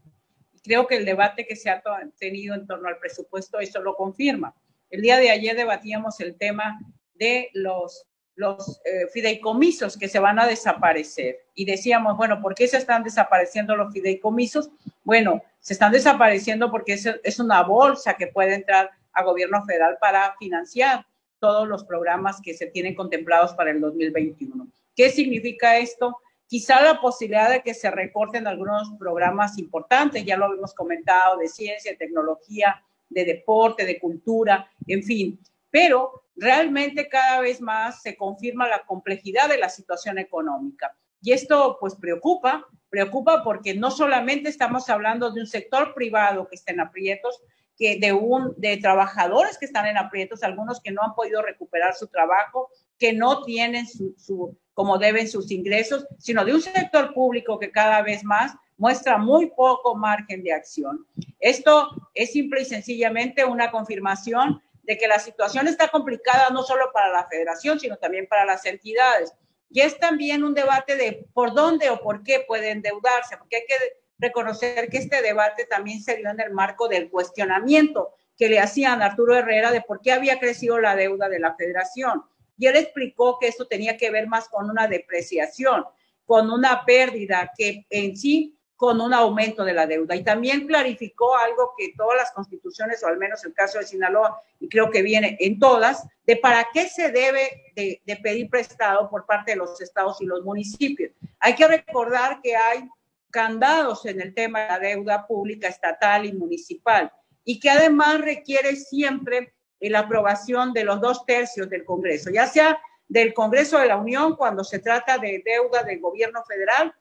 Creo 0.63 0.87
que 0.87 0.95
el 0.95 1.03
debate 1.03 1.45
que 1.45 1.57
se 1.57 1.69
ha 1.69 1.83
tenido 2.17 2.55
en 2.55 2.65
torno 2.65 2.87
al 2.87 2.99
presupuesto 2.99 3.59
eso 3.59 3.81
lo 3.81 3.93
confirma. 3.93 4.55
El 4.89 5.01
día 5.01 5.17
de 5.17 5.29
ayer 5.29 5.57
debatíamos 5.57 6.21
el 6.21 6.37
tema 6.37 6.79
de 7.15 7.49
los 7.53 8.07
los 8.35 8.79
eh, 8.85 9.07
fideicomisos 9.11 9.97
que 9.97 10.07
se 10.07 10.19
van 10.19 10.39
a 10.39 10.47
desaparecer. 10.47 11.39
Y 11.53 11.65
decíamos, 11.65 12.15
bueno, 12.15 12.41
¿por 12.41 12.55
qué 12.55 12.65
se 12.69 12.77
están 12.77 13.03
desapareciendo 13.03 13.75
los 13.75 13.91
fideicomisos? 13.91 14.71
Bueno, 15.03 15.43
se 15.59 15.73
están 15.73 15.91
desapareciendo 15.91 16.71
porque 16.71 16.93
es, 16.93 17.05
es 17.25 17.39
una 17.41 17.61
bolsa 17.61 18.13
que 18.13 18.27
puede 18.27 18.55
entrar 18.55 18.89
a 19.11 19.23
gobierno 19.23 19.65
federal 19.65 19.97
para 19.99 20.33
financiar 20.39 21.05
todos 21.39 21.67
los 21.67 21.83
programas 21.83 22.39
que 22.41 22.53
se 22.53 22.67
tienen 22.67 22.95
contemplados 22.95 23.51
para 23.53 23.71
el 23.71 23.81
2021. 23.81 24.65
¿Qué 24.95 25.09
significa 25.09 25.77
esto? 25.77 26.17
Quizá 26.47 26.81
la 26.81 27.01
posibilidad 27.01 27.49
de 27.49 27.61
que 27.61 27.73
se 27.73 27.89
recorten 27.89 28.45
algunos 28.47 28.91
programas 28.99 29.57
importantes, 29.57 30.23
ya 30.23 30.37
lo 30.37 30.53
hemos 30.53 30.73
comentado, 30.73 31.37
de 31.37 31.47
ciencia, 31.47 31.91
de 31.91 31.97
tecnología, 31.97 32.83
de 33.09 33.25
deporte, 33.25 33.85
de 33.85 33.99
cultura, 33.99 34.69
en 34.87 35.03
fin, 35.03 35.39
pero 35.71 36.23
realmente 36.35 37.07
cada 37.09 37.41
vez 37.41 37.61
más 37.61 38.01
se 38.01 38.15
confirma 38.15 38.67
la 38.67 38.85
complejidad 38.85 39.49
de 39.49 39.57
la 39.57 39.69
situación 39.69 40.19
económica. 40.19 40.95
Y 41.21 41.31
esto 41.31 41.77
pues 41.79 41.95
preocupa, 41.95 42.67
preocupa 42.89 43.43
porque 43.43 43.73
no 43.73 43.89
solamente 43.89 44.49
estamos 44.49 44.89
hablando 44.89 45.31
de 45.31 45.41
un 45.41 45.47
sector 45.47 45.93
privado 45.93 46.47
que 46.47 46.55
está 46.55 46.73
en 46.73 46.81
aprietos, 46.81 47.41
que 47.77 47.97
de 47.97 48.13
un 48.13 48.53
de 48.57 48.77
trabajadores 48.77 49.57
que 49.57 49.65
están 49.65 49.87
en 49.87 49.97
aprietos, 49.97 50.43
algunos 50.43 50.81
que 50.81 50.91
no 50.91 51.01
han 51.01 51.15
podido 51.15 51.41
recuperar 51.41 51.95
su 51.95 52.07
trabajo, 52.07 52.69
que 52.99 53.13
no 53.13 53.43
tienen 53.43 53.87
su, 53.87 54.13
su 54.17 54.55
como 54.73 54.97
deben 54.97 55.27
sus 55.27 55.51
ingresos, 55.51 56.05
sino 56.17 56.43
de 56.43 56.53
un 56.53 56.61
sector 56.61 57.13
público 57.13 57.59
que 57.59 57.71
cada 57.71 58.01
vez 58.01 58.23
más 58.23 58.53
muestra 58.77 59.17
muy 59.17 59.51
poco 59.51 59.95
margen 59.95 60.43
de 60.43 60.53
acción. 60.53 61.05
Esto 61.39 61.89
es 62.13 62.31
simple 62.31 62.61
y 62.61 62.65
sencillamente 62.65 63.45
una 63.45 63.71
confirmación 63.71 64.61
de 64.83 64.97
que 64.97 65.07
la 65.07 65.19
situación 65.19 65.67
está 65.67 65.87
complicada 65.87 66.49
no 66.49 66.63
solo 66.63 66.91
para 66.93 67.09
la 67.09 67.27
federación, 67.27 67.79
sino 67.79 67.97
también 67.97 68.27
para 68.27 68.45
las 68.45 68.65
entidades. 68.65 69.33
Y 69.69 69.81
es 69.81 69.97
también 69.97 70.43
un 70.43 70.53
debate 70.53 70.95
de 70.95 71.25
por 71.33 71.53
dónde 71.53 71.89
o 71.89 71.99
por 71.99 72.23
qué 72.23 72.43
pueden 72.47 72.77
endeudarse, 72.77 73.37
porque 73.37 73.57
hay 73.57 73.65
que 73.67 73.75
reconocer 74.19 74.89
que 74.89 74.97
este 74.97 75.21
debate 75.21 75.65
también 75.65 76.01
se 76.01 76.17
dio 76.17 76.29
en 76.29 76.39
el 76.39 76.51
marco 76.51 76.87
del 76.87 77.09
cuestionamiento 77.09 78.13
que 78.37 78.49
le 78.49 78.59
hacían 78.59 79.01
a 79.01 79.07
Arturo 79.07 79.35
Herrera 79.35 79.71
de 79.71 79.81
por 79.81 80.01
qué 80.01 80.11
había 80.11 80.39
crecido 80.39 80.79
la 80.79 80.95
deuda 80.95 81.29
de 81.29 81.39
la 81.39 81.55
federación. 81.55 82.23
Y 82.57 82.67
él 82.67 82.75
explicó 82.75 83.37
que 83.39 83.47
esto 83.47 83.67
tenía 83.67 83.97
que 83.97 84.11
ver 84.11 84.27
más 84.27 84.47
con 84.49 84.69
una 84.69 84.87
depreciación, 84.87 85.85
con 86.25 86.51
una 86.51 86.85
pérdida 86.85 87.51
que 87.57 87.85
en 87.89 88.15
sí 88.15 88.57
con 88.75 88.99
un 88.99 89.13
aumento 89.13 89.63
de 89.63 89.73
la 89.73 89.87
deuda. 89.87 90.15
Y 90.15 90.23
también 90.23 90.67
clarificó 90.67 91.37
algo 91.37 91.73
que 91.77 91.93
todas 91.95 92.17
las 92.17 92.31
constituciones, 92.31 93.01
o 93.01 93.07
al 93.07 93.17
menos 93.17 93.43
el 93.45 93.53
caso 93.53 93.79
de 93.79 93.85
Sinaloa, 93.85 94.41
y 94.59 94.67
creo 94.67 94.91
que 94.91 95.01
viene 95.01 95.37
en 95.39 95.57
todas, 95.57 96.05
de 96.25 96.35
para 96.35 96.67
qué 96.73 96.89
se 96.89 97.09
debe 97.09 97.71
de, 97.75 98.01
de 98.05 98.15
pedir 98.17 98.49
prestado 98.49 99.09
por 99.09 99.25
parte 99.25 99.51
de 99.51 99.57
los 99.57 99.79
estados 99.79 100.21
y 100.21 100.25
los 100.25 100.43
municipios. 100.43 101.13
Hay 101.39 101.55
que 101.55 101.65
recordar 101.65 102.41
que 102.41 102.57
hay 102.57 102.89
candados 103.31 104.05
en 104.05 104.19
el 104.19 104.33
tema 104.33 104.61
de 104.61 104.67
la 104.67 104.79
deuda 104.79 105.27
pública 105.27 105.67
estatal 105.67 106.25
y 106.25 106.33
municipal 106.33 107.11
y 107.43 107.59
que 107.59 107.69
además 107.69 108.21
requiere 108.21 108.75
siempre 108.75 109.53
la 109.89 109.99
aprobación 109.99 110.73
de 110.73 110.83
los 110.83 111.01
dos 111.01 111.25
tercios 111.25 111.69
del 111.69 111.85
Congreso, 111.85 112.29
ya 112.29 112.47
sea 112.47 112.79
del 113.07 113.33
Congreso 113.33 113.77
de 113.79 113.87
la 113.87 113.97
Unión 113.97 114.35
cuando 114.35 114.63
se 114.63 114.79
trata 114.79 115.17
de 115.17 115.41
deuda 115.45 115.83
del 115.83 115.99
gobierno 115.99 116.43
federal, 116.43 116.93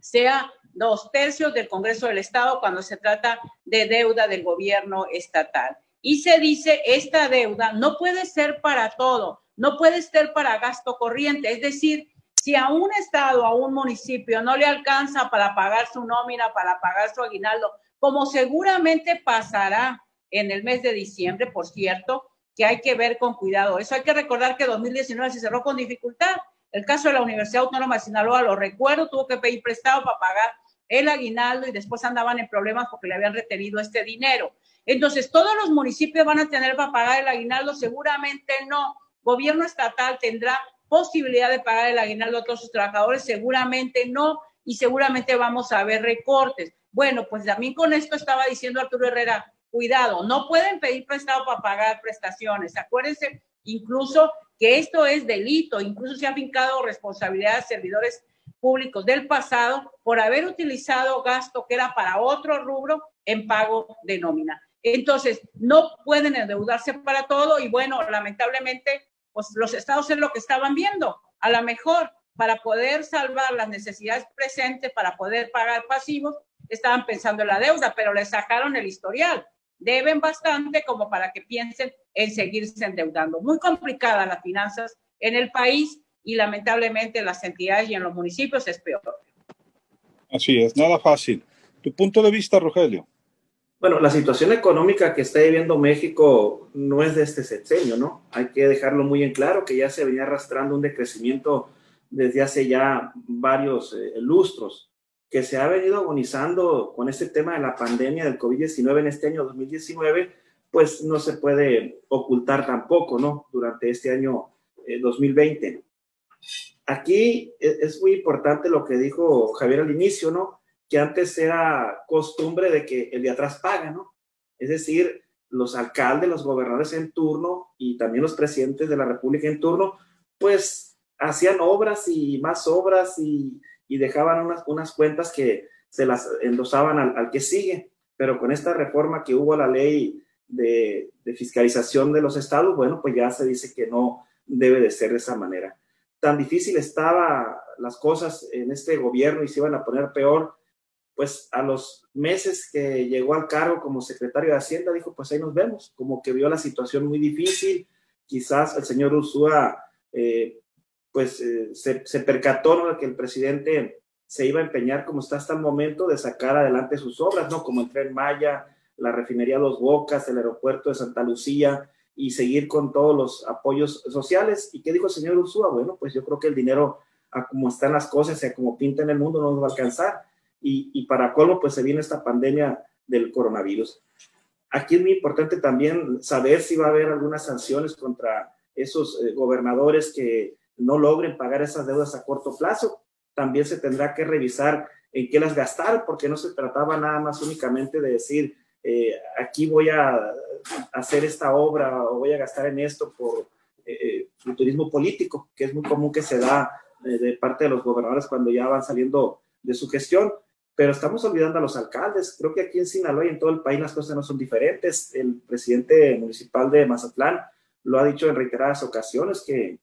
sea 0.00 0.52
dos 0.72 1.10
tercios 1.12 1.54
del 1.54 1.68
Congreso 1.68 2.06
del 2.06 2.18
Estado 2.18 2.60
cuando 2.60 2.82
se 2.82 2.96
trata 2.96 3.40
de 3.64 3.86
deuda 3.86 4.28
del 4.28 4.42
gobierno 4.42 5.06
estatal. 5.10 5.76
Y 6.00 6.20
se 6.22 6.38
dice, 6.38 6.82
esta 6.86 7.28
deuda 7.28 7.72
no 7.72 7.96
puede 7.98 8.24
ser 8.26 8.60
para 8.60 8.90
todo, 8.90 9.42
no 9.56 9.76
puede 9.76 10.02
ser 10.02 10.32
para 10.32 10.58
gasto 10.58 10.96
corriente, 10.96 11.50
es 11.50 11.60
decir, 11.60 12.08
si 12.34 12.54
a 12.54 12.68
un 12.68 12.90
estado, 12.92 13.44
a 13.44 13.54
un 13.54 13.74
municipio 13.74 14.40
no 14.42 14.56
le 14.56 14.64
alcanza 14.64 15.28
para 15.28 15.54
pagar 15.54 15.88
su 15.92 16.04
nómina, 16.04 16.52
para 16.52 16.80
pagar 16.80 17.12
su 17.12 17.22
aguinaldo, 17.22 17.72
como 17.98 18.26
seguramente 18.26 19.20
pasará 19.24 20.00
en 20.30 20.50
el 20.50 20.64
mes 20.64 20.82
de 20.82 20.92
diciembre, 20.92 21.50
por 21.50 21.66
cierto, 21.66 22.28
que 22.54 22.64
hay 22.64 22.80
que 22.80 22.94
ver 22.94 23.18
con 23.18 23.34
cuidado. 23.34 23.78
Eso 23.78 23.94
hay 23.94 24.02
que 24.02 24.12
recordar 24.12 24.56
que 24.56 24.66
2019 24.66 25.30
se 25.30 25.40
cerró 25.40 25.62
con 25.62 25.76
dificultad. 25.76 26.36
El 26.72 26.84
caso 26.84 27.08
de 27.08 27.14
la 27.14 27.22
Universidad 27.22 27.64
Autónoma 27.64 27.94
de 27.94 28.00
Sinaloa, 28.00 28.42
lo 28.42 28.56
recuerdo, 28.56 29.08
tuvo 29.08 29.26
que 29.26 29.38
pedir 29.38 29.62
prestado 29.62 30.02
para 30.02 30.18
pagar 30.18 30.52
el 30.88 31.08
aguinaldo 31.08 31.66
y 31.68 31.72
después 31.72 32.04
andaban 32.04 32.38
en 32.38 32.48
problemas 32.48 32.86
porque 32.90 33.08
le 33.08 33.14
habían 33.14 33.34
retenido 33.34 33.80
este 33.80 34.04
dinero. 34.04 34.52
Entonces, 34.86 35.30
¿todos 35.30 35.54
los 35.56 35.70
municipios 35.70 36.24
van 36.24 36.40
a 36.40 36.48
tener 36.48 36.74
para 36.76 36.92
pagar 36.92 37.20
el 37.20 37.28
aguinaldo? 37.28 37.74
Seguramente 37.74 38.54
no. 38.66 38.94
Gobierno 39.22 39.64
estatal 39.64 40.18
tendrá 40.20 40.58
posibilidad 40.88 41.50
de 41.50 41.60
pagar 41.60 41.90
el 41.90 41.98
aguinaldo 41.98 42.38
a 42.38 42.44
todos 42.44 42.62
sus 42.62 42.72
trabajadores, 42.72 43.22
seguramente 43.22 44.06
no, 44.06 44.40
y 44.64 44.76
seguramente 44.76 45.36
vamos 45.36 45.72
a 45.72 45.84
ver 45.84 46.02
recortes. 46.02 46.74
Bueno, 46.90 47.26
pues 47.28 47.44
también 47.44 47.74
con 47.74 47.92
esto 47.92 48.16
estaba 48.16 48.46
diciendo 48.46 48.80
Arturo 48.80 49.06
Herrera, 49.06 49.52
cuidado, 49.70 50.24
no 50.24 50.46
pueden 50.48 50.80
pedir 50.80 51.06
prestado 51.06 51.44
para 51.44 51.60
pagar 51.60 52.00
prestaciones. 52.00 52.76
Acuérdense 52.76 53.42
incluso 53.64 54.32
que 54.58 54.78
esto 54.78 55.06
es 55.06 55.26
delito, 55.26 55.80
incluso 55.80 56.16
se 56.16 56.26
ha 56.26 56.34
fincado 56.34 56.82
responsabilidad 56.82 57.56
de 57.56 57.62
servidores 57.62 58.24
públicos 58.60 59.04
del 59.04 59.26
pasado 59.26 59.92
por 60.02 60.18
haber 60.20 60.46
utilizado 60.46 61.22
gasto 61.22 61.66
que 61.68 61.74
era 61.74 61.94
para 61.94 62.20
otro 62.20 62.64
rubro 62.64 63.02
en 63.24 63.46
pago 63.46 63.98
de 64.02 64.18
nómina. 64.18 64.60
Entonces, 64.82 65.40
no 65.54 65.96
pueden 66.04 66.34
endeudarse 66.34 66.94
para 66.94 67.26
todo 67.26 67.58
y 67.58 67.68
bueno, 67.68 68.02
lamentablemente, 68.10 69.08
pues 69.32 69.48
los 69.54 69.74
estados 69.74 70.10
es 70.10 70.16
lo 70.16 70.30
que 70.30 70.38
estaban 70.38 70.74
viendo. 70.74 71.20
A 71.40 71.50
lo 71.50 71.62
mejor 71.62 72.10
para 72.36 72.56
poder 72.56 73.02
salvar 73.02 73.52
las 73.54 73.68
necesidades 73.68 74.24
presentes, 74.36 74.92
para 74.92 75.16
poder 75.16 75.50
pagar 75.50 75.84
pasivos, 75.88 76.36
estaban 76.68 77.04
pensando 77.04 77.42
en 77.42 77.48
la 77.48 77.58
deuda, 77.58 77.94
pero 77.96 78.14
le 78.14 78.24
sacaron 78.24 78.76
el 78.76 78.86
historial. 78.86 79.44
Deben 79.78 80.20
bastante 80.20 80.82
como 80.86 81.08
para 81.08 81.32
que 81.32 81.42
piensen 81.42 81.92
en 82.14 82.30
seguirse 82.32 82.84
endeudando. 82.84 83.40
Muy 83.40 83.58
complicadas 83.58 84.26
las 84.26 84.42
finanzas 84.42 84.96
en 85.20 85.34
el 85.34 85.50
país 85.50 86.00
y 86.24 86.34
lamentablemente 86.34 87.20
en 87.20 87.24
las 87.24 87.42
entidades 87.44 87.88
y 87.88 87.94
en 87.94 88.02
los 88.02 88.14
municipios 88.14 88.66
es 88.68 88.80
peor. 88.80 89.02
Así 90.30 90.62
es, 90.62 90.76
nada 90.76 90.98
fácil. 90.98 91.42
¿Tu 91.80 91.92
punto 91.92 92.22
de 92.22 92.30
vista, 92.30 92.58
Rogelio? 92.58 93.06
Bueno, 93.80 94.00
la 94.00 94.10
situación 94.10 94.52
económica 94.52 95.14
que 95.14 95.22
está 95.22 95.40
viviendo 95.40 95.78
México 95.78 96.68
no 96.74 97.02
es 97.02 97.14
de 97.14 97.22
este 97.22 97.44
sexenio, 97.44 97.96
¿no? 97.96 98.22
Hay 98.32 98.48
que 98.48 98.66
dejarlo 98.66 99.04
muy 99.04 99.22
en 99.22 99.32
claro 99.32 99.64
que 99.64 99.76
ya 99.76 99.88
se 99.88 100.04
venía 100.04 100.24
arrastrando 100.24 100.74
un 100.74 100.82
decrecimiento 100.82 101.70
desde 102.10 102.42
hace 102.42 102.66
ya 102.66 103.12
varios 103.14 103.94
eh, 103.94 104.14
lustros, 104.20 104.87
que 105.30 105.42
se 105.42 105.58
ha 105.58 105.68
venido 105.68 105.96
agonizando 105.96 106.92
con 106.94 107.08
este 107.08 107.26
tema 107.26 107.54
de 107.54 107.60
la 107.60 107.74
pandemia 107.74 108.24
del 108.24 108.38
COVID-19 108.38 109.00
en 109.00 109.06
este 109.06 109.26
año 109.26 109.44
2019, 109.44 110.32
pues 110.70 111.02
no 111.02 111.18
se 111.18 111.34
puede 111.34 112.02
ocultar 112.08 112.66
tampoco, 112.66 113.18
¿no? 113.18 113.46
Durante 113.52 113.90
este 113.90 114.10
año 114.10 114.50
2020. 115.00 115.68
Eh, 115.68 115.84
Aquí 116.86 117.54
e, 117.60 117.78
es 117.82 118.00
muy 118.00 118.14
importante 118.14 118.70
lo 118.70 118.84
que 118.84 118.96
dijo 118.96 119.52
Javier 119.52 119.80
al 119.80 119.90
inicio, 119.90 120.30
¿no? 120.30 120.60
Que 120.88 120.98
antes 120.98 121.36
era 121.36 122.02
costumbre 122.06 122.70
de 122.70 122.86
que 122.86 123.10
el 123.12 123.22
de 123.22 123.30
atrás 123.30 123.60
paga, 123.60 123.90
¿no? 123.90 124.14
Es 124.58 124.70
decir, 124.70 125.22
los 125.50 125.76
alcaldes, 125.76 126.30
los 126.30 126.44
gobernadores 126.44 126.94
en 126.94 127.12
turno 127.12 127.74
y 127.76 127.98
también 127.98 128.22
los 128.22 128.34
presidentes 128.34 128.88
de 128.88 128.96
la 128.96 129.04
República 129.04 129.48
en 129.48 129.60
turno, 129.60 129.98
pues 130.38 130.98
hacían 131.18 131.58
obras 131.60 132.08
y 132.08 132.38
más 132.38 132.66
obras 132.66 133.18
y, 133.18 133.60
dejaban 133.96 134.44
unas, 134.44 134.62
unas 134.66 134.92
cuentas 134.92 135.32
que 135.32 135.68
se 135.88 136.04
las 136.04 136.28
endosaban 136.42 136.98
al, 136.98 137.30
que 137.30 137.40
sigue. 137.40 137.90
Pero 138.16 138.38
con 138.38 138.52
esta 138.52 138.74
reforma 138.74 139.24
que 139.24 139.34
hubo 139.34 139.56
la 139.56 139.68
ley 139.68 140.22
de, 140.46 141.10
de 141.24 141.34
fiscalización 141.34 142.12
de 142.12 142.20
los 142.20 142.36
estados, 142.36 142.76
bueno, 142.76 143.00
pues 143.00 143.14
ya 143.14 143.30
se 143.30 143.46
dice 143.46 143.72
que 143.74 143.86
no 143.86 144.26
debe 144.44 144.80
de 144.80 144.90
ser 144.90 145.12
de 145.12 145.16
esa 145.16 145.36
manera 145.36 145.78
tan 146.20 146.38
difícil 146.38 146.76
estaba 146.76 147.62
las 147.78 147.96
cosas 147.96 148.48
en 148.52 148.72
este 148.72 148.96
gobierno 148.96 149.42
y 149.42 149.48
se 149.48 149.60
iban 149.60 149.74
a 149.74 149.84
poner 149.84 150.12
peor, 150.12 150.54
pues 151.14 151.48
a 151.52 151.62
los 151.62 152.08
meses 152.14 152.68
que 152.72 153.08
llegó 153.08 153.34
al 153.34 153.46
cargo 153.46 153.80
como 153.80 154.00
secretario 154.00 154.50
de 154.50 154.56
Hacienda, 154.56 154.92
dijo, 154.92 155.14
pues 155.14 155.30
ahí 155.32 155.38
nos 155.38 155.54
vemos, 155.54 155.92
como 155.96 156.22
que 156.22 156.32
vio 156.32 156.48
la 156.48 156.58
situación 156.58 157.06
muy 157.06 157.18
difícil, 157.18 157.88
quizás 158.26 158.76
el 158.76 158.84
señor 158.84 159.14
Ursúa, 159.14 159.84
eh, 160.12 160.60
pues 161.18 161.40
eh, 161.40 161.74
se, 161.74 162.20
percató 162.20 162.96
que 162.96 163.04
el 163.04 163.16
presidente 163.16 164.02
se 164.24 164.46
iba 164.46 164.60
a 164.60 164.62
empeñar 164.62 165.04
como 165.04 165.18
está 165.18 165.34
hasta 165.34 165.52
el 165.52 165.58
momento 165.58 166.06
de 166.06 166.16
sacar 166.16 166.56
adelante 166.56 166.96
sus 166.96 167.20
obras, 167.20 167.50
¿no? 167.50 167.64
Como 167.64 167.80
el 167.80 167.90
tren 167.90 168.14
Maya, 168.14 168.68
la 168.98 169.10
refinería 169.10 169.58
Dos 169.58 169.80
Bocas, 169.80 170.28
el 170.28 170.36
aeropuerto 170.36 170.90
de 170.90 170.94
Santa 170.94 171.24
Lucía, 171.24 171.90
y 172.14 172.30
seguir 172.30 172.68
con 172.68 172.92
todos 172.92 173.16
los 173.16 173.48
apoyos 173.48 174.02
sociales. 174.02 174.70
¿Y 174.72 174.80
qué 174.80 174.92
dijo 174.92 175.06
el 175.06 175.12
señor 175.12 175.36
Ursúa? 175.38 175.70
Bueno, 175.70 175.96
pues 175.98 176.14
yo 176.14 176.24
creo 176.24 176.38
que 176.38 176.46
el 176.46 176.54
dinero, 176.54 177.00
a 177.32 177.48
como 177.48 177.68
están 177.68 177.94
las 177.94 178.06
cosas 178.06 178.44
a 178.44 178.54
como 178.54 178.78
pinta 178.78 179.02
en 179.02 179.10
el 179.10 179.18
mundo, 179.18 179.42
no 179.42 179.50
nos 179.50 179.60
va 179.60 179.66
a 179.66 179.70
alcanzar. 179.70 180.22
Y, 180.60 180.92
y 180.94 181.06
para 181.06 181.34
colmo, 181.34 181.58
pues 181.58 181.74
se 181.74 181.82
viene 181.82 181.98
esta 181.98 182.22
pandemia 182.22 182.80
del 183.08 183.32
coronavirus. 183.32 184.00
Aquí 184.70 184.94
es 184.94 185.00
muy 185.00 185.14
importante 185.14 185.56
también 185.56 186.22
saber 186.22 186.60
si 186.60 186.76
va 186.76 186.86
a 186.86 186.90
haber 186.90 187.06
algunas 187.06 187.44
sanciones 187.44 187.96
contra 187.96 188.54
esos 188.76 189.20
eh, 189.20 189.32
gobernadores 189.32 190.12
que 190.14 190.57
no 190.78 190.98
logren 190.98 191.36
pagar 191.36 191.62
esas 191.62 191.86
deudas 191.86 192.14
a 192.14 192.24
corto 192.24 192.56
plazo. 192.56 193.02
También 193.34 193.64
se 193.64 193.78
tendrá 193.78 194.14
que 194.14 194.24
revisar 194.24 194.88
en 195.12 195.28
qué 195.28 195.40
las 195.40 195.54
gastar, 195.54 196.04
porque 196.04 196.28
no 196.28 196.36
se 196.36 196.54
trataba 196.54 196.96
nada 196.96 197.20
más 197.20 197.42
únicamente 197.42 198.00
de 198.00 198.12
decir, 198.12 198.56
eh, 198.82 199.14
aquí 199.38 199.66
voy 199.66 199.88
a 199.88 200.32
hacer 200.92 201.24
esta 201.24 201.54
obra 201.54 202.04
o 202.04 202.18
voy 202.18 202.32
a 202.32 202.38
gastar 202.38 202.66
en 202.66 202.78
esto 202.80 203.12
por 203.16 203.48
eh, 203.84 204.28
turismo 204.56 204.90
político, 204.90 205.50
que 205.54 205.64
es 205.64 205.74
muy 205.74 205.82
común 205.82 206.12
que 206.12 206.22
se 206.22 206.38
da 206.38 206.70
eh, 207.04 207.18
de 207.18 207.32
parte 207.34 207.64
de 207.64 207.70
los 207.70 207.82
gobernadores 207.82 208.26
cuando 208.26 208.50
ya 208.50 208.66
van 208.66 208.82
saliendo 208.82 209.42
de 209.62 209.74
su 209.74 209.88
gestión. 209.88 210.32
Pero 210.74 210.92
estamos 210.92 211.24
olvidando 211.24 211.58
a 211.58 211.62
los 211.62 211.76
alcaldes. 211.76 212.36
Creo 212.38 212.54
que 212.54 212.62
aquí 212.62 212.78
en 212.78 212.86
Sinaloa 212.86 213.24
y 213.24 213.30
en 213.30 213.38
todo 213.38 213.50
el 213.50 213.60
país 213.60 213.80
las 213.80 213.92
cosas 213.92 214.14
no 214.14 214.22
son 214.22 214.38
diferentes. 214.38 215.12
El 215.14 215.40
presidente 215.40 216.16
municipal 216.18 216.70
de 216.70 216.86
Mazatlán 216.86 217.40
lo 217.84 217.98
ha 217.98 218.04
dicho 218.04 218.28
en 218.28 218.36
reiteradas 218.36 218.82
ocasiones 218.84 219.42
que 219.44 219.78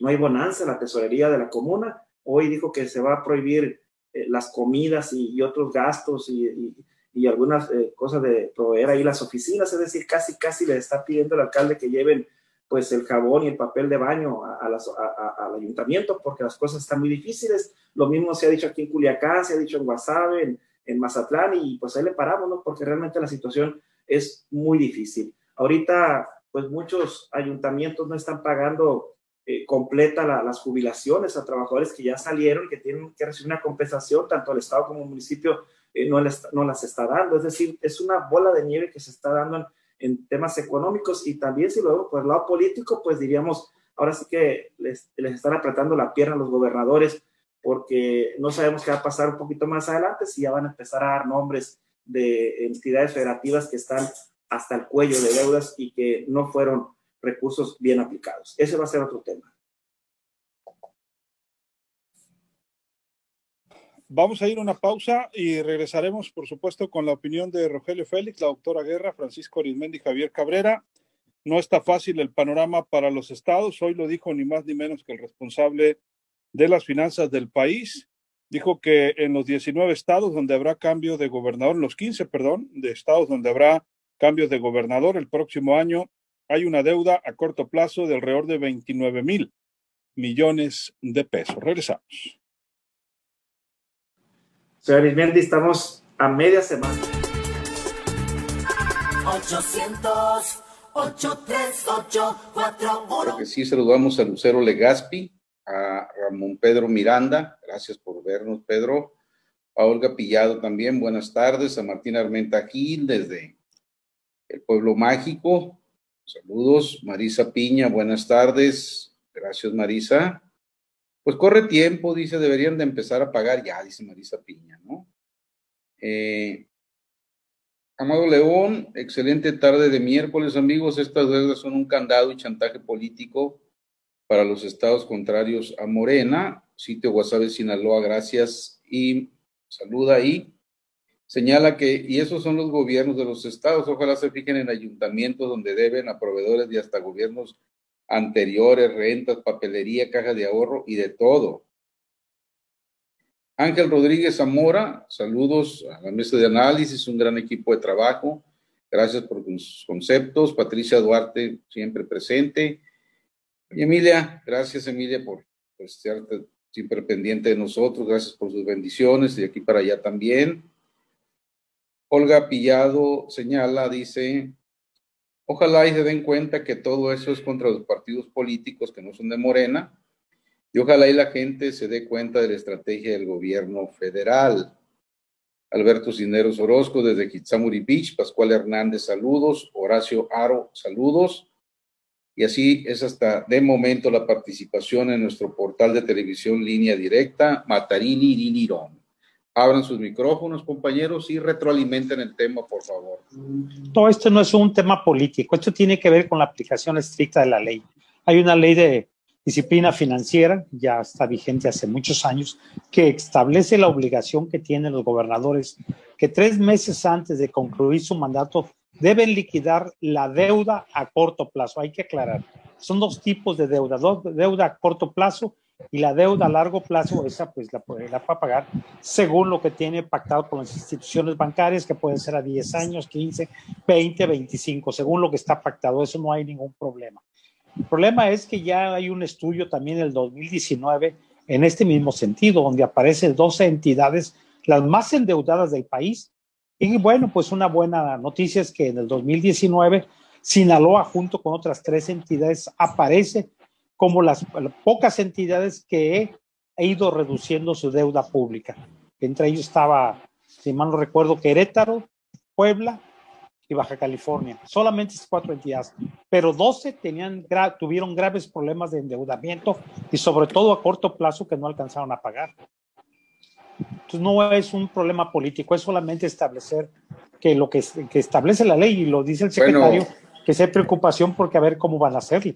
no 0.00 0.08
hay 0.08 0.16
bonanza 0.16 0.64
en 0.64 0.70
la 0.70 0.78
tesorería 0.78 1.30
de 1.30 1.38
la 1.38 1.48
comuna. 1.48 2.02
Hoy 2.24 2.48
dijo 2.48 2.72
que 2.72 2.88
se 2.88 3.00
va 3.00 3.14
a 3.14 3.24
prohibir 3.24 3.82
las 4.28 4.50
comidas 4.52 5.12
y, 5.12 5.40
otros 5.42 5.72
gastos 5.72 6.28
y, 6.28 6.74
y 7.16 7.26
algunas 7.26 7.70
eh, 7.70 7.94
cosas 7.96 8.20
de 8.20 8.52
proveer 8.54 8.90
ahí 8.90 9.02
las 9.02 9.22
oficinas, 9.22 9.72
es 9.72 9.78
decir, 9.78 10.06
casi, 10.06 10.36
casi 10.36 10.66
le 10.66 10.76
está 10.76 11.02
pidiendo 11.02 11.34
al 11.34 11.42
alcalde 11.42 11.78
que 11.78 11.88
lleven 11.88 12.26
pues 12.68 12.92
el 12.92 13.04
jabón 13.04 13.44
y 13.44 13.48
el 13.48 13.56
papel 13.56 13.88
de 13.88 13.96
baño 13.96 14.44
a, 14.44 14.58
al 14.58 15.54
ayuntamiento 15.54 16.20
porque 16.22 16.44
las 16.44 16.58
cosas 16.58 16.82
están 16.82 17.00
muy 17.00 17.08
difíciles. 17.08 17.74
Lo 17.94 18.08
mismo 18.08 18.34
se 18.34 18.46
ha 18.46 18.50
dicho 18.50 18.66
aquí 18.66 18.82
en 18.82 18.90
Culiacán, 18.90 19.46
se 19.46 19.54
ha 19.54 19.56
dicho 19.56 19.78
en 19.78 19.84
Guasave, 19.84 20.42
en, 20.42 20.60
en 20.84 20.98
Mazatlán 20.98 21.54
y 21.54 21.78
pues 21.78 21.96
ahí 21.96 22.04
le 22.04 22.12
paramos, 22.12 22.50
¿no? 22.50 22.62
Porque 22.62 22.84
realmente 22.84 23.18
la 23.18 23.28
situación 23.28 23.80
es 24.06 24.46
muy 24.50 24.76
difícil. 24.76 25.34
Ahorita 25.56 26.28
pues 26.50 26.68
muchos 26.68 27.30
ayuntamientos 27.32 28.06
no 28.06 28.14
están 28.14 28.42
pagando 28.42 29.15
eh, 29.48 29.64
completa 29.64 30.26
las 30.42 30.58
jubilaciones 30.58 31.36
a 31.36 31.44
trabajadores 31.44 31.92
que 31.92 32.02
ya 32.02 32.18
salieron 32.18 32.68
que 32.68 32.78
tienen 32.78 33.14
que 33.14 33.26
recibir 33.26 33.52
una 33.52 33.62
compensación, 33.62 34.26
tanto 34.26 34.50
el 34.50 34.58
Estado 34.58 34.88
como 34.88 35.04
el 35.04 35.08
municipio 35.08 35.66
eh, 35.94 36.08
no, 36.08 36.20
no, 36.52 36.64
las 36.64 36.82
está 36.82 37.06
dando. 37.06 37.36
Es 37.36 37.44
decir, 37.44 37.78
es 37.80 38.00
una 38.00 38.26
bola 38.28 38.52
de 38.52 38.64
nieve 38.64 38.90
que 38.90 38.98
se 38.98 39.12
está 39.12 39.30
dando 39.30 39.68
en, 40.00 40.26
temas 40.26 40.58
económicos 40.58 41.28
y 41.28 41.38
también 41.38 41.70
si 41.70 41.80
luego 41.80 42.10
por 42.10 42.22
el 42.22 42.28
lado 42.28 42.44
político, 42.44 43.00
pues 43.04 43.20
diríamos, 43.20 43.70
ahora 43.94 44.12
sí 44.14 44.26
que 44.28 44.72
les, 44.78 45.12
les 45.16 45.34
están 45.34 45.54
apretando 45.54 45.94
la 45.94 46.12
pierna 46.12 46.34
a 46.34 46.38
los 46.38 46.50
gobernadores 46.50 47.22
porque 47.62 48.34
no 48.40 48.50
sabemos 48.50 48.84
qué 48.84 48.90
va 48.90 48.96
a 48.96 49.02
pasar 49.04 49.28
un 49.28 49.38
poquito 49.38 49.68
más 49.68 49.88
adelante 49.88 50.26
si 50.26 50.42
ya 50.42 50.50
van 50.50 50.66
a 50.66 50.70
empezar 50.70 51.04
a 51.04 51.10
dar 51.10 51.26
nombres 51.28 51.80
de 52.04 52.66
entidades 52.66 53.12
federativas 53.12 53.68
que 53.68 53.76
están 53.76 54.08
hasta 54.48 54.74
el 54.74 54.86
cuello 54.86 55.20
de 55.20 55.32
deudas 55.34 55.76
y 55.78 55.92
que 55.92 56.24
no 56.26 56.48
fueron 56.48 56.95
recursos 57.22 57.76
bien 57.78 58.00
aplicados. 58.00 58.54
Ese 58.56 58.76
va 58.76 58.84
a 58.84 58.88
ser 58.88 59.02
otro 59.02 59.20
tema. 59.20 59.52
Vamos 64.08 64.40
a 64.40 64.48
ir 64.48 64.58
a 64.58 64.60
una 64.60 64.78
pausa 64.78 65.28
y 65.32 65.60
regresaremos, 65.62 66.30
por 66.30 66.46
supuesto, 66.46 66.88
con 66.88 67.06
la 67.06 67.12
opinión 67.12 67.50
de 67.50 67.68
Rogelio 67.68 68.06
Félix, 68.06 68.40
la 68.40 68.46
doctora 68.46 68.84
Guerra, 68.84 69.12
Francisco 69.12 69.58
Arismendi 69.58 69.98
y 69.98 70.00
Javier 70.00 70.30
Cabrera. 70.30 70.84
No 71.44 71.58
está 71.58 71.80
fácil 71.80 72.20
el 72.20 72.30
panorama 72.30 72.84
para 72.84 73.10
los 73.10 73.32
estados. 73.32 73.82
Hoy 73.82 73.94
lo 73.94 74.06
dijo 74.06 74.32
ni 74.32 74.44
más 74.44 74.64
ni 74.64 74.74
menos 74.74 75.02
que 75.02 75.12
el 75.12 75.18
responsable 75.18 75.98
de 76.52 76.68
las 76.68 76.84
finanzas 76.84 77.32
del 77.32 77.50
país. 77.50 78.08
Dijo 78.48 78.80
que 78.80 79.12
en 79.16 79.32
los 79.32 79.44
19 79.44 79.92
estados 79.92 80.32
donde 80.32 80.54
habrá 80.54 80.76
cambio 80.76 81.18
de 81.18 81.26
gobernador, 81.26 81.74
los 81.74 81.96
15, 81.96 82.26
perdón, 82.26 82.70
de 82.74 82.92
estados 82.92 83.28
donde 83.28 83.50
habrá 83.50 83.84
cambios 84.18 84.50
de 84.50 84.60
gobernador 84.60 85.16
el 85.16 85.28
próximo 85.28 85.76
año, 85.76 86.08
hay 86.48 86.64
una 86.64 86.82
deuda 86.82 87.20
a 87.24 87.32
corto 87.34 87.68
plazo 87.68 88.06
de 88.06 88.16
alrededor 88.16 88.46
de 88.46 88.58
29 88.58 89.22
mil 89.22 89.52
millones 90.14 90.94
de 91.00 91.24
pesos. 91.24 91.56
Regresamos. 91.56 92.40
Señor 94.78 95.00
Arismendi, 95.00 95.40
estamos 95.40 96.04
a 96.18 96.28
media 96.28 96.62
semana. 96.62 97.00
800 99.26 100.62
838 100.94 102.36
41 102.54 103.36
que 103.36 103.44
sí 103.44 103.66
saludamos 103.66 104.18
a 104.18 104.24
Lucero 104.24 104.62
Legaspi, 104.62 105.30
a 105.66 106.08
Ramón 106.16 106.56
Pedro 106.56 106.88
Miranda, 106.88 107.58
gracias 107.66 107.98
por 107.98 108.22
vernos, 108.24 108.62
Pedro. 108.66 109.12
A 109.74 109.84
Olga 109.84 110.16
Pillado 110.16 110.58
también, 110.58 110.98
buenas 110.98 111.34
tardes. 111.34 111.76
A 111.76 111.82
Martín 111.82 112.16
Armenta 112.16 112.66
Gil 112.66 113.06
desde 113.06 113.58
el 114.48 114.62
Pueblo 114.62 114.94
Mágico, 114.94 115.78
saludos. 116.26 117.00
Marisa 117.02 117.52
Piña, 117.52 117.88
buenas 117.88 118.26
tardes. 118.28 119.16
Gracias, 119.32 119.72
Marisa. 119.72 120.42
Pues 121.22 121.36
corre 121.36 121.62
tiempo, 121.68 122.14
dice, 122.14 122.38
deberían 122.38 122.78
de 122.78 122.84
empezar 122.84 123.22
a 123.22 123.32
pagar 123.32 123.64
ya, 123.64 123.82
dice 123.82 124.04
Marisa 124.04 124.42
Piña, 124.42 124.80
¿no? 124.84 125.08
Eh, 126.00 126.66
Amado 127.98 128.26
León, 128.26 128.88
excelente 128.94 129.52
tarde 129.52 129.88
de 129.88 130.00
miércoles, 130.00 130.54
amigos. 130.54 130.98
Estas 130.98 131.30
deudas 131.30 131.58
son 131.58 131.72
un 131.72 131.86
candado 131.86 132.30
y 132.30 132.36
chantaje 132.36 132.78
político 132.78 133.58
para 134.26 134.44
los 134.44 134.64
estados 134.64 135.06
contrarios 135.06 135.74
a 135.78 135.86
Morena. 135.86 136.62
Sitio 136.74 137.10
Guasave, 137.10 137.48
Sinaloa, 137.48 138.02
gracias 138.02 138.82
y 138.84 139.30
saluda 139.68 140.16
ahí. 140.16 140.55
Señala 141.26 141.76
que, 141.76 142.04
y 142.06 142.20
esos 142.20 142.42
son 142.42 142.56
los 142.56 142.70
gobiernos 142.70 143.16
de 143.16 143.24
los 143.24 143.44
estados, 143.44 143.88
ojalá 143.88 144.14
se 144.14 144.30
fijen 144.30 144.56
en 144.56 144.70
ayuntamientos 144.70 145.48
donde 145.48 145.74
deben 145.74 146.08
a 146.08 146.20
proveedores 146.20 146.70
y 146.70 146.76
hasta 146.76 147.00
gobiernos 147.00 147.56
anteriores, 148.08 148.94
rentas, 148.94 149.38
papelería, 149.38 150.10
caja 150.10 150.34
de 150.34 150.46
ahorro 150.46 150.84
y 150.86 150.94
de 150.94 151.08
todo. 151.08 151.64
Ángel 153.56 153.90
Rodríguez 153.90 154.36
Zamora, 154.36 155.06
saludos 155.08 155.84
a 155.90 156.00
la 156.02 156.10
mesa 156.12 156.36
de 156.36 156.46
análisis, 156.46 157.08
un 157.08 157.16
gran 157.16 157.38
equipo 157.38 157.74
de 157.74 157.80
trabajo. 157.80 158.44
Gracias 158.90 159.22
por 159.24 159.42
sus 159.44 159.84
conceptos. 159.86 160.52
Patricia 160.52 161.00
Duarte, 161.00 161.58
siempre 161.68 162.04
presente. 162.04 162.80
Y 163.70 163.82
Emilia, 163.82 164.42
gracias 164.46 164.86
Emilia 164.86 165.24
por, 165.24 165.44
estar 165.78 166.22
siempre 166.70 167.02
pendiente 167.02 167.48
de 167.48 167.56
nosotros. 167.56 168.06
Gracias 168.06 168.34
por 168.34 168.52
sus 168.52 168.64
bendiciones. 168.64 169.34
De 169.34 169.46
aquí 169.46 169.60
para 169.60 169.78
allá 169.78 170.00
también. 170.00 170.62
Olga 172.16 172.48
Pillado 172.48 173.26
señala, 173.28 173.90
dice, 173.90 174.54
Ojalá 175.44 175.86
y 175.86 175.92
se 175.92 176.02
den 176.02 176.22
cuenta 176.22 176.64
que 176.64 176.74
todo 176.74 177.12
eso 177.12 177.30
es 177.30 177.42
contra 177.42 177.68
los 177.68 177.84
partidos 177.84 178.26
políticos 178.28 178.90
que 178.90 179.02
no 179.02 179.12
son 179.12 179.28
de 179.28 179.36
Morena. 179.36 179.92
Y 180.72 180.78
ojalá 180.78 181.08
y 181.08 181.12
la 181.12 181.26
gente 181.26 181.72
se 181.72 181.88
dé 181.88 182.08
cuenta 182.08 182.40
de 182.40 182.48
la 182.48 182.56
estrategia 182.56 183.12
del 183.12 183.26
gobierno 183.26 183.86
federal. 183.88 184.74
Alberto 185.70 186.10
Cineros 186.10 186.58
Orozco 186.58 187.02
desde 187.02 187.28
Kitsamuri 187.28 187.80
Beach, 187.80 188.16
Pascual 188.16 188.50
Hernández, 188.50 189.02
saludos, 189.02 189.70
Horacio 189.74 190.26
Aro, 190.32 190.70
saludos. 190.72 191.46
Y 192.34 192.44
así 192.44 192.82
es 192.88 193.02
hasta 193.02 193.42
de 193.42 193.60
momento 193.60 194.10
la 194.10 194.26
participación 194.26 195.10
en 195.10 195.22
nuestro 195.22 195.54
portal 195.54 195.92
de 195.92 196.00
televisión 196.00 196.64
línea 196.64 196.96
directa, 196.96 197.62
Matarini 197.68 198.34
Lilirón 198.34 198.95
abran 199.56 199.82
sus 199.82 199.98
micrófonos, 199.98 200.62
compañeros, 200.62 201.30
y 201.30 201.38
retroalimenten 201.38 202.20
el 202.20 202.36
tema, 202.36 202.66
por 202.66 202.82
favor. 202.82 203.20
Todo 203.92 204.08
esto 204.10 204.28
no 204.28 204.42
es 204.42 204.52
un 204.52 204.70
tema 204.72 205.02
político, 205.02 205.56
esto 205.56 205.72
tiene 205.72 205.98
que 205.98 206.10
ver 206.10 206.28
con 206.28 206.38
la 206.38 206.44
aplicación 206.44 206.98
estricta 206.98 207.40
de 207.40 207.46
la 207.46 207.58
ley. 207.58 207.82
Hay 208.26 208.38
una 208.38 208.54
ley 208.54 208.74
de 208.74 209.08
disciplina 209.42 209.92
financiera, 209.92 210.66
ya 210.70 211.00
está 211.00 211.26
vigente 211.26 211.68
hace 211.68 211.86
muchos 211.86 212.26
años, 212.26 212.58
que 212.90 213.08
establece 213.08 213.78
la 213.78 213.88
obligación 213.88 214.46
que 214.46 214.58
tienen 214.58 214.92
los 214.92 215.04
gobernadores 215.04 215.78
que 216.18 216.28
tres 216.28 216.58
meses 216.58 217.06
antes 217.06 217.38
de 217.38 217.48
concluir 217.48 218.02
su 218.02 218.14
mandato 218.14 218.68
deben 218.92 219.34
liquidar 219.34 219.90
la 220.00 220.28
deuda 220.28 220.84
a 220.92 221.06
corto 221.06 221.48
plazo. 221.48 221.80
Hay 221.80 221.92
que 221.92 222.02
aclarar, 222.02 222.44
son 222.76 223.00
dos 223.00 223.22
tipos 223.22 223.56
de 223.56 223.68
deuda, 223.68 223.96
deuda 224.24 224.66
a 224.66 224.76
corto 224.76 225.12
plazo 225.12 225.54
y 225.90 225.98
la 225.98 226.14
deuda 226.14 226.46
a 226.46 226.48
largo 226.48 226.80
plazo, 226.80 227.26
esa 227.26 227.50
pues 227.50 227.72
la, 227.72 227.82
la 228.10 228.22
a 228.26 228.40
pagar 228.40 228.66
según 229.00 229.50
lo 229.50 229.60
que 229.60 229.70
tiene 229.70 230.02
pactado 230.02 230.48
con 230.48 230.60
las 230.60 230.74
instituciones 230.74 231.36
bancarias, 231.36 231.86
que 231.86 231.94
pueden 231.94 232.18
ser 232.18 232.36
a 232.36 232.42
10 232.42 232.74
años, 232.74 233.06
15, 233.06 233.48
20, 233.86 234.26
25, 234.26 234.92
según 234.92 235.20
lo 235.20 235.30
que 235.30 235.36
está 235.36 235.60
pactado, 235.60 236.02
eso 236.02 236.18
no 236.18 236.32
hay 236.32 236.44
ningún 236.44 236.72
problema. 236.78 237.20
El 237.76 237.84
problema 237.84 238.30
es 238.30 238.46
que 238.46 238.62
ya 238.62 238.94
hay 238.94 239.10
un 239.10 239.22
estudio 239.22 239.68
también 239.68 239.98
en 239.98 240.04
el 240.04 240.12
2019 240.12 241.14
en 241.46 241.64
este 241.64 241.84
mismo 241.84 242.10
sentido, 242.10 242.62
donde 242.62 242.82
aparecen 242.82 243.36
12 243.36 243.66
entidades, 243.66 244.34
las 244.64 244.82
más 244.82 245.12
endeudadas 245.12 245.70
del 245.70 245.84
país. 245.84 246.32
Y 246.78 246.96
bueno, 246.98 247.30
pues 247.32 247.52
una 247.52 247.66
buena 247.66 248.16
noticia 248.16 248.62
es 248.62 248.72
que 248.72 248.88
en 248.88 248.98
el 248.98 249.08
2019 249.08 250.06
Sinaloa 250.40 251.04
junto 251.04 251.42
con 251.42 251.54
otras 251.54 251.82
tres 251.82 252.08
entidades 252.08 252.70
aparece 252.78 253.50
como 253.96 254.22
las, 254.22 254.46
pocas 254.84 255.18
entidades 255.18 255.84
que 255.88 256.34
he 256.76 256.86
ido 256.86 257.10
reduciendo 257.10 257.74
su 257.74 257.90
deuda 257.90 258.26
pública. 258.26 258.76
Entre 259.20 259.48
ellos 259.48 259.60
estaba, 259.60 260.22
si 260.46 260.72
mal 260.72 260.90
no 260.90 260.96
recuerdo, 260.98 261.40
Querétaro, 261.40 262.08
Puebla 262.54 263.00
y 263.68 263.74
Baja 263.74 263.96
California. 263.96 264.58
Solamente 264.64 265.14
esas 265.14 265.26
cuatro 265.26 265.52
entidades, 265.52 265.94
pero 266.28 266.52
12 266.52 266.92
tenían, 266.92 267.46
tuvieron 267.78 268.14
graves 268.14 268.46
problemas 268.46 268.90
de 268.90 269.00
endeudamiento 269.00 269.78
y 270.12 270.18
sobre 270.18 270.46
todo 270.46 270.72
a 270.72 270.82
corto 270.82 271.16
plazo 271.16 271.48
que 271.48 271.56
no 271.56 271.66
alcanzaron 271.66 272.12
a 272.12 272.20
pagar. 272.20 272.54
Entonces 273.78 274.20
no 274.20 274.52
es 274.52 274.72
un 274.72 274.88
problema 274.88 275.32
político, 275.32 275.74
es 275.74 275.82
solamente 275.82 276.26
establecer 276.26 276.90
que 277.40 277.54
lo 277.54 277.68
que, 277.68 277.82
que 278.10 278.18
establece 278.18 278.64
la 278.64 278.76
ley 278.76 279.02
y 279.02 279.06
lo 279.06 279.22
dice 279.22 279.44
el 279.44 279.52
secretario, 279.52 280.06
que 280.44 280.54
sea 280.54 280.70
preocupación 280.70 281.34
porque 281.34 281.58
a 281.58 281.60
ver 281.60 281.76
cómo 281.76 281.98
van 281.98 282.14
a 282.14 282.18
hacerlo. 282.18 282.52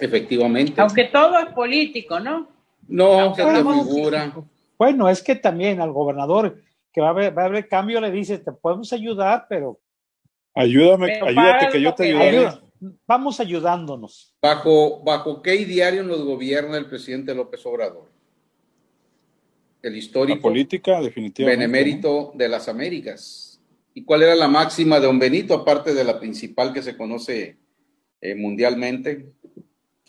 Efectivamente. 0.00 0.80
Aunque 0.80 1.04
todo 1.04 1.38
es 1.38 1.46
político, 1.54 2.20
¿no? 2.20 2.48
No, 2.86 3.34
se 3.34 3.44
te 3.44 3.56
figura. 3.56 4.32
Bueno, 4.78 5.08
es 5.08 5.22
que 5.22 5.34
también 5.34 5.80
al 5.80 5.92
gobernador 5.92 6.62
que 6.92 7.00
va 7.00 7.08
a 7.08 7.10
haber, 7.10 7.36
va 7.36 7.42
a 7.42 7.46
haber 7.46 7.68
cambio 7.68 8.00
le 8.00 8.10
dice, 8.10 8.38
te 8.38 8.52
podemos 8.52 8.92
ayudar, 8.92 9.46
pero... 9.48 9.78
Ayúdame, 10.54 11.20
ayúdate 11.20 11.68
que 11.68 11.80
yo 11.80 11.94
te 11.94 12.16
ayude. 12.16 12.50
Vamos 13.06 13.40
ayudándonos. 13.40 14.34
¿Bajo, 14.40 15.02
¿Bajo 15.02 15.42
qué 15.42 15.52
diario 15.64 16.02
nos 16.04 16.24
gobierna 16.24 16.76
el 16.78 16.86
presidente 16.86 17.34
López 17.34 17.64
Obrador? 17.66 18.10
El 19.82 19.96
histórico. 19.96 20.42
política, 20.42 21.00
definitivamente. 21.00 21.66
Benemérito 21.66 22.32
de 22.34 22.48
las 22.48 22.68
Américas. 22.68 23.60
¿Y 23.94 24.04
cuál 24.04 24.22
era 24.22 24.34
la 24.34 24.48
máxima 24.48 25.00
de 25.00 25.06
don 25.06 25.18
Benito, 25.18 25.54
aparte 25.54 25.94
de 25.94 26.04
la 26.04 26.18
principal 26.18 26.72
que 26.72 26.82
se 26.82 26.96
conoce 26.96 27.58
eh, 28.20 28.34
mundialmente? 28.34 29.32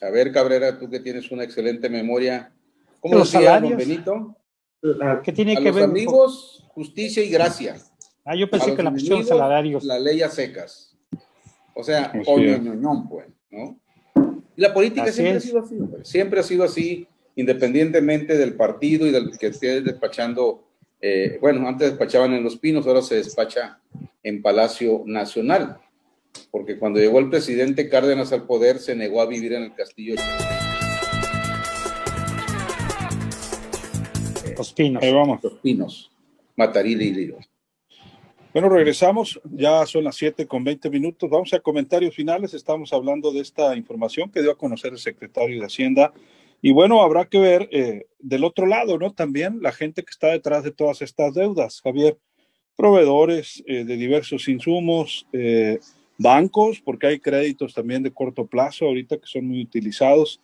A 0.02 0.10
ver, 0.10 0.32
Cabrera, 0.32 0.78
tú 0.78 0.90
que 0.90 1.00
tienes 1.00 1.30
una 1.32 1.44
excelente 1.44 1.90
memoria. 1.90 2.52
¿Cómo 3.00 3.16
Los 3.16 3.32
decía 3.32 3.48
salarios. 3.48 3.72
don 3.72 3.78
Benito? 3.80 4.36
¿Qué 5.24 5.32
tiene 5.34 5.54
A 5.54 5.60
que 5.60 5.66
los 5.66 5.76
ver? 5.76 5.84
amigos, 5.86 6.66
justicia 6.70 7.24
y 7.24 7.30
gracia. 7.30 7.76
Ah, 8.26 8.36
yo 8.36 8.50
pensé 8.50 8.76
que 8.76 8.84
la 8.84 8.92
cuestión 8.92 9.20
de 9.20 9.24
enemigos, 9.24 9.38
salarios. 9.40 9.84
La 9.84 10.00
ley 10.00 10.22
a 10.22 10.30
secas. 10.30 10.96
O 11.74 11.84
sea, 11.84 12.06
Así 12.06 12.24
coño, 12.26 12.50
es. 12.54 12.62
ñoñón, 12.62 13.08
pues, 13.10 13.28
¿no? 13.52 13.80
Y 14.56 14.62
la 14.62 14.74
política 14.74 15.04
Así 15.04 15.14
siempre 15.14 15.38
es. 15.38 15.44
ha 15.44 15.48
sido 15.48 15.60
así, 15.60 15.76
hombre. 15.80 16.06
siempre 16.06 16.40
ha 16.40 16.44
sido 16.44 16.64
así, 16.66 17.08
independientemente 17.36 18.38
del 18.38 18.54
partido 18.56 19.08
y 19.08 19.12
del 19.12 19.38
que 19.38 19.48
esté 19.48 19.82
despachando. 19.82 20.66
eh, 21.02 21.38
bueno, 21.40 21.66
antes 21.68 21.90
despachaban 21.90 22.34
en 22.34 22.44
Los 22.44 22.58
Pinos, 22.58 22.86
ahora 22.86 23.02
se 23.02 23.16
despacha 23.16 23.80
en 24.22 24.42
Palacio 24.42 25.04
Nacional, 25.06 25.78
porque 26.52 26.78
cuando 26.78 27.00
llegó 27.00 27.20
el 27.20 27.30
presidente 27.30 27.89
Cárdenas 27.89 28.32
al 28.34 28.46
poder 28.46 28.80
se 28.80 28.96
negó 28.96 29.22
a 29.22 29.26
vivir 29.26 29.54
en 29.54 29.63
el 29.63 29.74
castillo. 29.74 30.15
Los 34.58 34.74
pinos. 34.74 35.02
Ahí 35.02 35.13
vamos. 35.13 35.42
Los 35.42 35.54
Pinos, 35.54 36.12
Mataril 36.56 37.02
y 37.02 37.12
Liro. 37.12 37.38
Bueno, 38.52 38.68
regresamos, 38.68 39.39
ya 39.46 39.86
son 39.86 40.04
las 40.04 40.15
7 40.15 40.48
con 40.48 40.63
20 40.63 40.89
minutos. 40.89 41.30
Vamos 41.30 41.54
a 41.54 41.60
comentarios 41.60 42.15
finales. 42.15 42.54
Estamos 42.54 42.92
hablando 42.92 43.32
de 43.32 43.42
esta 43.42 43.76
información 43.76 44.32
que 44.32 44.42
dio 44.42 44.52
a 44.52 44.58
conocer 44.58 44.92
el 44.92 44.98
secretario 44.98 45.60
de 45.60 45.65
Hacienda. 45.65 46.12
Y 46.62 46.74
bueno, 46.74 47.02
habrá 47.02 47.26
que 47.26 47.39
ver 47.39 47.70
eh, 47.72 48.08
del 48.18 48.44
otro 48.44 48.65
lado, 48.65 48.98
¿no? 48.98 49.13
También 49.13 49.60
la 49.62 49.72
gente 49.72 50.04
que 50.04 50.10
está 50.10 50.28
detrás 50.28 50.63
de 50.63 50.72
todas 50.72 51.02
estas 51.02 51.34
deudas, 51.36 51.82
Javier. 51.82 52.18
Proveedores 52.76 53.63
eh, 53.68 53.84
de 53.84 53.98
diversos 53.98 54.48
insumos, 54.48 55.28
eh, 55.32 55.80
bancos, 56.19 56.79
porque 56.79 57.08
hay 57.08 57.19
créditos 57.19 57.73
también 57.73 58.03
de 58.03 58.12
corto 58.12 58.45
plazo 58.45 58.86
ahorita 58.86 59.17
que 59.17 59.25
son 59.25 59.47
muy 59.47 59.63
utilizados. 59.63 60.39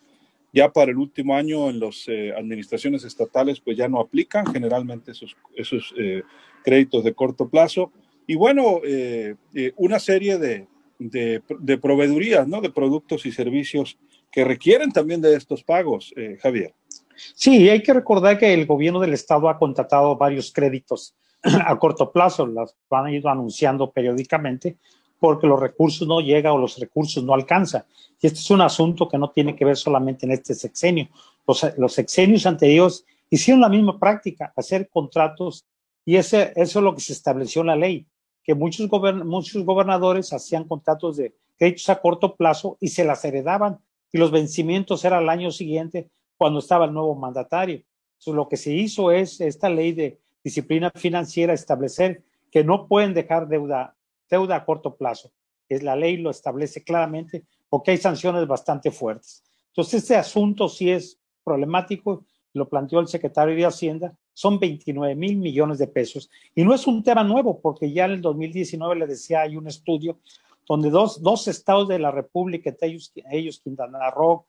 Ya 0.52 0.72
para 0.72 0.90
el 0.90 0.96
último 0.96 1.36
año 1.36 1.70
en 1.70 1.78
las 1.78 2.06
administraciones 2.36 3.04
estatales, 3.04 3.60
pues 3.60 3.76
ya 3.76 3.86
no 3.88 4.00
aplican 4.00 4.46
generalmente 4.46 5.12
esos, 5.12 5.36
esos 5.54 5.94
eh, 5.98 6.22
créditos 6.66 7.04
de 7.04 7.14
corto 7.14 7.48
plazo. 7.48 7.92
Y 8.26 8.34
bueno, 8.34 8.80
eh, 8.84 9.36
eh, 9.54 9.72
una 9.76 10.00
serie 10.00 10.36
de, 10.36 10.66
de, 10.98 11.40
de, 11.60 11.78
proveedurías, 11.78 12.46
¿no? 12.48 12.60
De 12.60 12.70
productos 12.70 13.24
y 13.24 13.32
servicios 13.32 13.98
que 14.32 14.44
requieren 14.44 14.90
también 14.90 15.20
de 15.20 15.34
estos 15.36 15.62
pagos, 15.62 16.12
eh, 16.16 16.36
Javier. 16.42 16.74
Sí, 17.14 17.68
hay 17.68 17.82
que 17.82 17.94
recordar 17.94 18.36
que 18.36 18.52
el 18.52 18.66
gobierno 18.66 19.00
del 19.00 19.14
estado 19.14 19.48
ha 19.48 19.58
contratado 19.58 20.16
varios 20.16 20.52
créditos 20.52 21.14
a 21.42 21.78
corto 21.78 22.10
plazo, 22.10 22.46
las 22.46 22.74
van 22.90 23.06
a 23.06 23.12
ir 23.12 23.26
anunciando 23.26 23.92
periódicamente 23.92 24.76
porque 25.18 25.46
los 25.46 25.60
recursos 25.60 26.06
no 26.06 26.20
llegan 26.20 26.52
o 26.52 26.58
los 26.58 26.78
recursos 26.78 27.22
no 27.22 27.34
alcanzan. 27.34 27.84
Y 28.20 28.26
este 28.26 28.38
es 28.38 28.50
un 28.50 28.60
asunto 28.60 29.08
que 29.08 29.18
no 29.18 29.30
tiene 29.30 29.54
que 29.54 29.64
ver 29.64 29.76
solamente 29.76 30.26
en 30.26 30.32
este 30.32 30.54
sexenio. 30.54 31.08
Los, 31.46 31.64
los 31.76 31.92
sexenios 31.92 32.46
anteriores 32.46 33.04
hicieron 33.30 33.60
la 33.60 33.68
misma 33.68 33.98
práctica, 33.98 34.52
hacer 34.56 34.88
contratos, 34.88 35.64
y 36.04 36.16
ese, 36.16 36.52
eso 36.56 36.78
es 36.78 36.84
lo 36.84 36.94
que 36.94 37.00
se 37.00 37.12
estableció 37.12 37.62
en 37.62 37.66
la 37.68 37.76
ley, 37.76 38.06
que 38.44 38.54
muchos, 38.54 38.88
gobern, 38.88 39.26
muchos 39.26 39.64
gobernadores 39.64 40.32
hacían 40.32 40.64
contratos 40.64 41.16
de 41.16 41.34
créditos 41.58 41.88
a 41.88 42.00
corto 42.00 42.36
plazo 42.36 42.76
y 42.80 42.88
se 42.88 43.04
las 43.04 43.24
heredaban, 43.24 43.78
y 44.12 44.18
los 44.18 44.30
vencimientos 44.30 45.04
eran 45.04 45.24
al 45.24 45.28
año 45.28 45.50
siguiente 45.50 46.08
cuando 46.36 46.60
estaba 46.60 46.84
el 46.84 46.92
nuevo 46.92 47.14
mandatario. 47.14 47.82
Lo 48.26 48.48
que 48.48 48.56
se 48.56 48.72
hizo 48.72 49.10
es 49.10 49.40
esta 49.40 49.68
ley 49.68 49.92
de 49.92 50.18
disciplina 50.42 50.90
financiera 50.94 51.52
establecer 51.52 52.22
que 52.50 52.64
no 52.64 52.86
pueden 52.86 53.14
dejar 53.14 53.48
deuda, 53.48 53.96
deuda 54.28 54.56
a 54.56 54.64
corto 54.64 54.96
plazo. 54.96 55.32
Es 55.68 55.82
la 55.82 55.96
ley 55.96 56.16
lo 56.16 56.30
establece 56.30 56.84
claramente 56.84 57.44
porque 57.68 57.90
hay 57.90 57.98
sanciones 57.98 58.46
bastante 58.46 58.90
fuertes. 58.90 59.42
Entonces, 59.68 60.02
este 60.02 60.16
asunto 60.16 60.68
sí 60.68 60.90
es 60.90 61.18
problemático, 61.44 62.24
lo 62.52 62.68
planteó 62.68 63.00
el 63.00 63.08
secretario 63.08 63.54
de 63.54 63.66
Hacienda, 63.66 64.16
son 64.32 64.58
29 64.58 65.14
mil 65.14 65.36
millones 65.36 65.78
de 65.78 65.86
pesos. 65.86 66.30
Y 66.54 66.64
no 66.64 66.74
es 66.74 66.86
un 66.86 67.02
tema 67.02 67.24
nuevo, 67.24 67.60
porque 67.60 67.92
ya 67.92 68.06
en 68.06 68.12
el 68.12 68.22
2019 68.22 68.96
le 68.96 69.06
decía, 69.06 69.42
hay 69.42 69.56
un 69.56 69.66
estudio 69.66 70.18
donde 70.66 70.90
dos, 70.90 71.22
dos 71.22 71.46
estados 71.48 71.88
de 71.88 71.98
la 71.98 72.10
República, 72.10 72.74
ellos, 72.80 73.12
ellos 73.30 73.60
Quintana 73.60 74.10
Roo, 74.10 74.46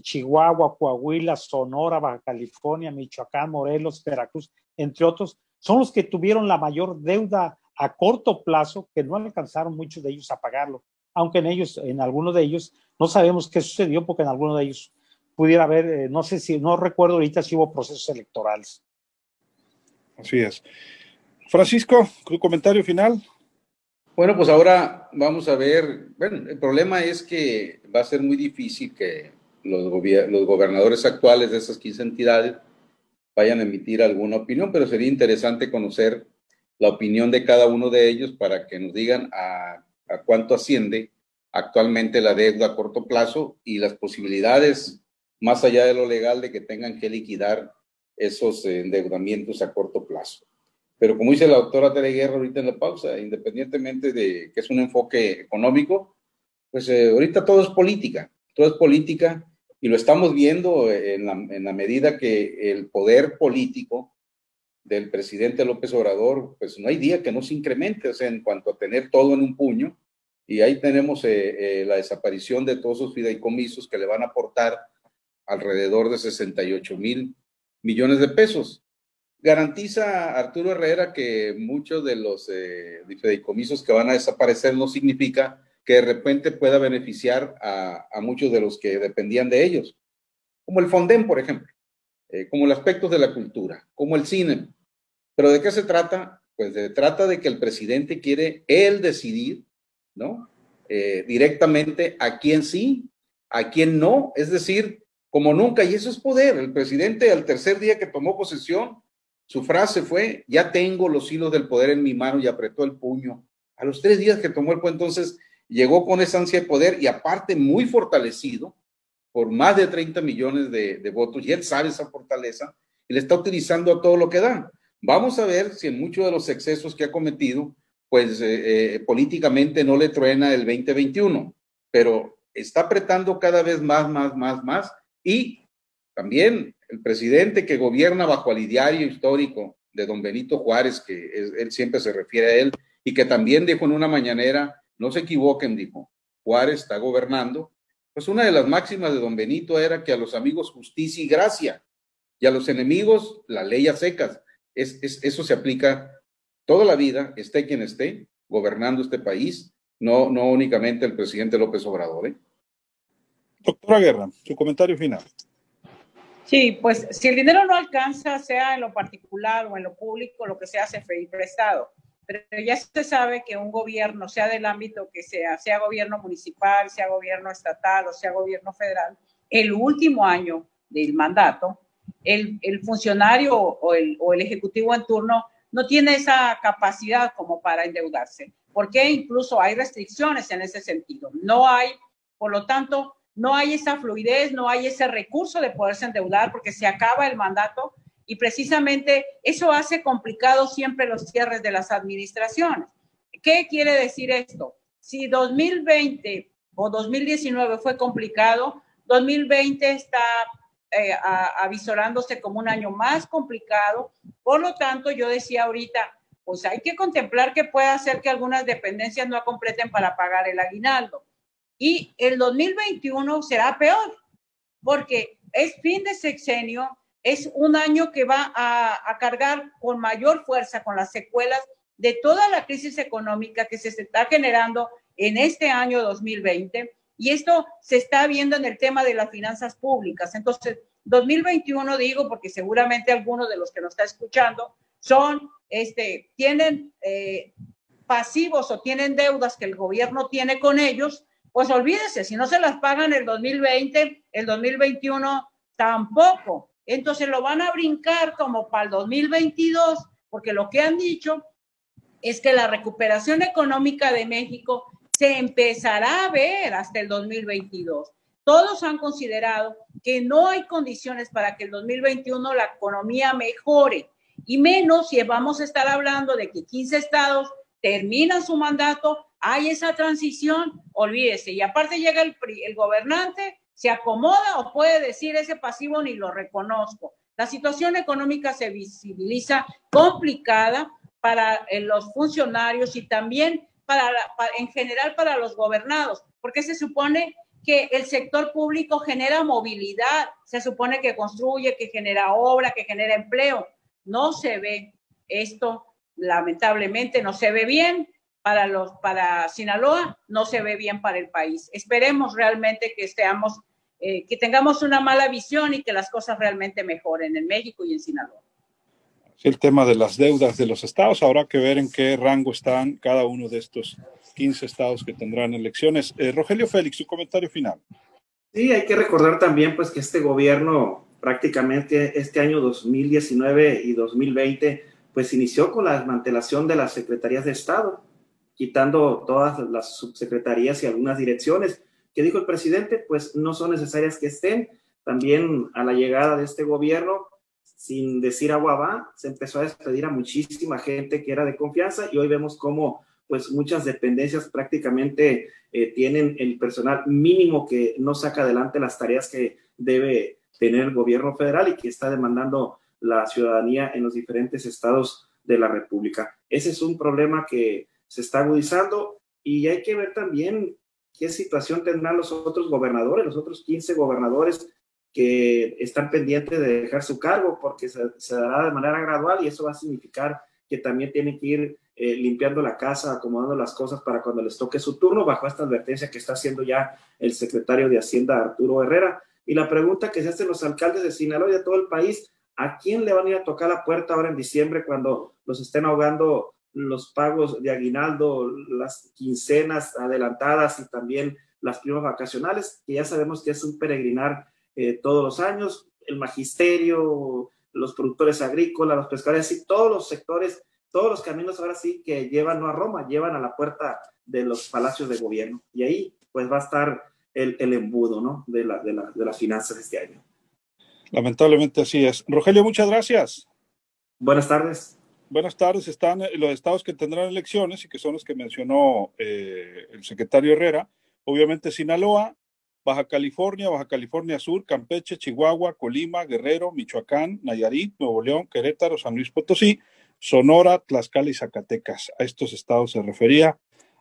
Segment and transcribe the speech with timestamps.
[0.00, 6.56] Chihuahua, Coahuila, Sonora, Baja California, Michoacán, Morelos, Veracruz, entre otros, son los que tuvieron la
[6.56, 11.46] mayor deuda a corto plazo, que no alcanzaron muchos de ellos a pagarlo, aunque en
[11.46, 14.92] ellos, en algunos de ellos, no sabemos qué sucedió, porque en algunos de ellos
[15.34, 18.82] pudiera haber, eh, no sé si, no recuerdo ahorita si hubo procesos electorales.
[20.16, 20.62] Así es.
[21.48, 23.22] Francisco, tu comentario final.
[24.16, 28.36] Bueno, pues ahora vamos a ver, bueno, el problema es que va a ser muy
[28.36, 29.30] difícil que
[29.62, 32.56] los, los gobernadores actuales de esas 15 entidades
[33.36, 36.26] vayan a emitir alguna opinión, pero sería interesante conocer
[36.78, 39.84] la opinión de cada uno de ellos para que nos digan a,
[40.24, 41.10] cuánto asciende
[41.52, 45.02] actualmente la deuda a corto plazo y las posibilidades
[45.40, 47.72] más allá de lo legal de que tengan que liquidar
[48.16, 50.46] esos endeudamientos a corto plazo.
[50.98, 54.70] Pero como dice la doctora Tere Guerra ahorita en la pausa, independientemente de que es
[54.70, 56.16] un enfoque económico,
[56.70, 59.44] pues eh, ahorita todo es política, todo es política
[59.80, 61.24] y lo estamos viendo en
[61.64, 64.12] la medida que el poder político
[64.88, 68.78] del presidente López Obrador, pues no hay día que no se incremente, en cuanto a
[68.78, 69.96] tener todo en un puño,
[70.46, 74.26] y ahí tenemos eh, eh, la desaparición de todos esos fideicomisos que le van a
[74.26, 74.78] aportar
[75.46, 77.34] alrededor de 68 mil
[77.82, 78.82] millones de pesos.
[79.40, 85.62] Garantiza Arturo Herrera que muchos de los eh, fideicomisos que van a desaparecer no significa
[85.84, 89.96] que de repente pueda beneficiar a, muchos de los que dependían de ellos,
[90.64, 91.72] como el Fonden, por ejemplo,
[92.28, 94.68] eh, como los aspectos de la cultura, como el cine.
[95.38, 96.42] Pero ¿de qué se trata?
[96.56, 99.64] Pues se trata de que el presidente quiere él decidir,
[100.16, 100.50] ¿no?
[100.88, 103.08] Eh, directamente a quién sí,
[103.48, 106.56] a quién no, es decir, como nunca, y eso es poder.
[106.58, 109.00] El presidente al tercer día que tomó posesión,
[109.46, 112.96] su frase fue, ya tengo los hilos del poder en mi mano y apretó el
[112.96, 113.46] puño.
[113.76, 117.00] A los tres días que tomó el puño, entonces llegó con esa ansia de poder
[117.00, 118.76] y aparte muy fortalecido
[119.30, 122.74] por más de 30 millones de, de votos, y él sabe esa fortaleza,
[123.06, 124.72] y le está utilizando a todo lo que da.
[125.00, 127.74] Vamos a ver si en muchos de los excesos que ha cometido,
[128.08, 131.54] pues eh, eh, políticamente no le truena el 2021,
[131.90, 135.64] pero está apretando cada vez más, más, más, más, y
[136.14, 141.70] también el presidente que gobierna bajo el ideario histórico de don Benito Juárez, que él
[141.70, 142.72] siempre se refiere a él,
[143.04, 146.10] y que también dijo en una mañanera, no se equivoquen, dijo,
[146.42, 147.72] Juárez está gobernando.
[148.12, 151.28] Pues una de las máximas de don Benito era que a los amigos justicia y
[151.28, 151.84] gracia,
[152.40, 154.40] y a los enemigos la ley a secas.
[154.78, 156.12] Es, es, eso se aplica
[156.64, 161.84] toda la vida, esté quien esté, gobernando este país, no, no únicamente el presidente López
[161.84, 162.28] Obrador.
[162.28, 162.34] ¿eh?
[163.58, 165.20] Doctora Guerra, su comentario final.
[166.44, 170.46] Sí, pues si el dinero no alcanza, sea en lo particular o en lo público,
[170.46, 171.90] lo que se hace pedir prestado.
[172.24, 176.88] Pero ya se sabe que un gobierno, sea del ámbito que sea, sea gobierno municipal,
[176.88, 179.18] sea gobierno estatal o sea gobierno federal,
[179.50, 181.80] el último año del mandato,
[182.28, 187.84] el, funcionario o el, o el ejecutivo en turno no tiene esa capacidad como para
[187.84, 191.30] endeudarse, porque incluso hay restricciones en ese sentido.
[191.42, 191.90] No hay,
[192.36, 196.72] por lo tanto, no hay esa fluidez, no hay ese recurso de poderse endeudar porque
[196.72, 197.94] se acaba el mandato
[198.26, 202.88] y precisamente eso hace complicado siempre los cierres de las administraciones.
[203.42, 204.74] ¿Qué quiere decir esto?
[205.00, 210.18] Si 2020 o 2019 fue complicado, 2020 está
[210.90, 211.14] eh,
[211.56, 214.12] avisorándose como un año más complicado.
[214.42, 218.64] Por lo tanto, yo decía ahorita, pues hay que contemplar que puede hacer que algunas
[218.64, 221.24] dependencias no completen para pagar el aguinaldo.
[221.76, 224.16] Y el 2021 será peor,
[224.82, 230.44] porque es fin de sexenio, es un año que va a, a cargar con mayor
[230.44, 231.60] fuerza con las secuelas
[231.98, 237.66] de toda la crisis económica que se está generando en este año 2020 y esto
[237.82, 240.34] se está viendo en el tema de las finanzas públicas.
[240.36, 246.94] Entonces, 2021 digo, porque seguramente algunos de los que nos está escuchando son, este, tienen
[247.02, 247.54] eh,
[248.06, 252.60] pasivos o tienen deudas que el gobierno tiene con ellos, pues olvídese, si no se
[252.60, 256.70] las pagan el 2020, el 2021 tampoco.
[256.86, 259.98] Entonces lo van a brincar como para el 2022,
[260.30, 261.44] porque lo que han dicho
[262.22, 268.12] es que la recuperación económica de México se empezará a ver hasta el 2022.
[268.44, 274.08] Todos han considerado que no hay condiciones para que el 2021 la economía mejore,
[274.46, 277.52] y menos si vamos a estar hablando de que 15 estados
[277.82, 281.50] terminan su mandato, hay esa transición, olvídese.
[281.50, 286.30] Y aparte llega el, el gobernante, se acomoda o puede decir ese pasivo ni lo
[286.30, 287.14] reconozco.
[287.36, 294.12] La situación económica se visibiliza complicada para eh, los funcionarios y también para,
[294.58, 300.60] en general para los gobernados, porque se supone que el sector público genera movilidad, se
[300.60, 303.66] supone que construye, que genera obra, que genera empleo.
[304.04, 304.92] No se ve
[305.26, 311.16] esto, lamentablemente, no se ve bien para los para Sinaloa, no se ve bien para
[311.16, 311.70] el país.
[311.72, 313.58] Esperemos realmente que estemos,
[314.00, 317.94] eh, que tengamos una mala visión y que las cosas realmente mejoren en México y
[317.94, 318.42] en Sinaloa
[319.42, 321.22] el tema de las deudas de los estados.
[321.22, 323.96] Habrá que ver en qué rango están cada uno de estos
[324.34, 326.14] 15 estados que tendrán elecciones.
[326.18, 327.80] Eh, Rogelio Félix, su comentario final.
[328.52, 334.84] Sí, hay que recordar también pues que este gobierno prácticamente este año 2019 y 2020
[335.12, 338.02] pues inició con la desmantelación de las secretarías de Estado,
[338.54, 341.82] quitando todas las subsecretarías y algunas direcciones
[342.14, 344.68] que dijo el presidente pues no son necesarias que estén.
[345.04, 347.26] También a la llegada de este gobierno
[347.78, 352.08] sin decir agua va, se empezó a despedir a muchísima gente que era de confianza
[352.10, 358.16] y hoy vemos cómo pues muchas dependencias prácticamente eh, tienen el personal mínimo que no
[358.16, 363.26] saca adelante las tareas que debe tener el gobierno federal y que está demandando la
[363.26, 366.36] ciudadanía en los diferentes estados de la República.
[366.50, 370.76] Ese es un problema que se está agudizando y hay que ver también
[371.16, 374.68] qué situación tendrán los otros gobernadores, los otros 15 gobernadores
[375.18, 379.64] que están pendientes de dejar su cargo porque se, dará de manera gradual y eso
[379.64, 384.00] va a significar que también tienen que ir eh, limpiando la casa, acomodando las cosas
[384.02, 387.88] para cuando les toque su turno, bajo esta advertencia que está haciendo ya el secretario
[387.88, 389.20] de Hacienda, Arturo Herrera.
[389.44, 392.32] Y la pregunta que se hacen los alcaldes de Sinaloa y de todo el país,
[392.54, 395.60] ¿a quién le van a ir a tocar la puerta ahora en diciembre cuando los
[395.60, 402.92] estén ahogando los pagos de aguinaldo, las quincenas adelantadas y también las primas vacacionales, que
[402.92, 404.46] ya sabemos que es un peregrinar
[404.80, 410.62] eh, todos los años, el magisterio, los productores agrícolas, los pescadores, y todos los sectores,
[410.92, 414.44] todos los caminos ahora sí que llevan no a Roma, llevan a la puerta de
[414.44, 415.64] los palacios de gobierno.
[415.72, 417.02] Y ahí pues va a estar
[417.34, 418.44] el, el embudo ¿no?
[418.46, 420.22] de, la, de, la, de las finanzas este año.
[421.10, 422.24] Lamentablemente así es.
[422.28, 423.48] Rogelio, muchas gracias.
[424.20, 424.96] Buenas tardes.
[425.28, 425.88] Buenas tardes.
[425.88, 430.04] Están eh, los estados que tendrán elecciones y que son los que mencionó eh, el
[430.04, 430.88] secretario Herrera.
[431.24, 432.36] Obviamente Sinaloa,
[432.88, 439.14] Baja California, Baja California Sur, Campeche, Chihuahua, Colima, Guerrero, Michoacán, Nayarit, Nuevo León, Querétaro, San
[439.14, 439.78] Luis Potosí,
[440.18, 442.10] Sonora, Tlaxcala y Zacatecas.
[442.18, 443.58] A estos estados se refería.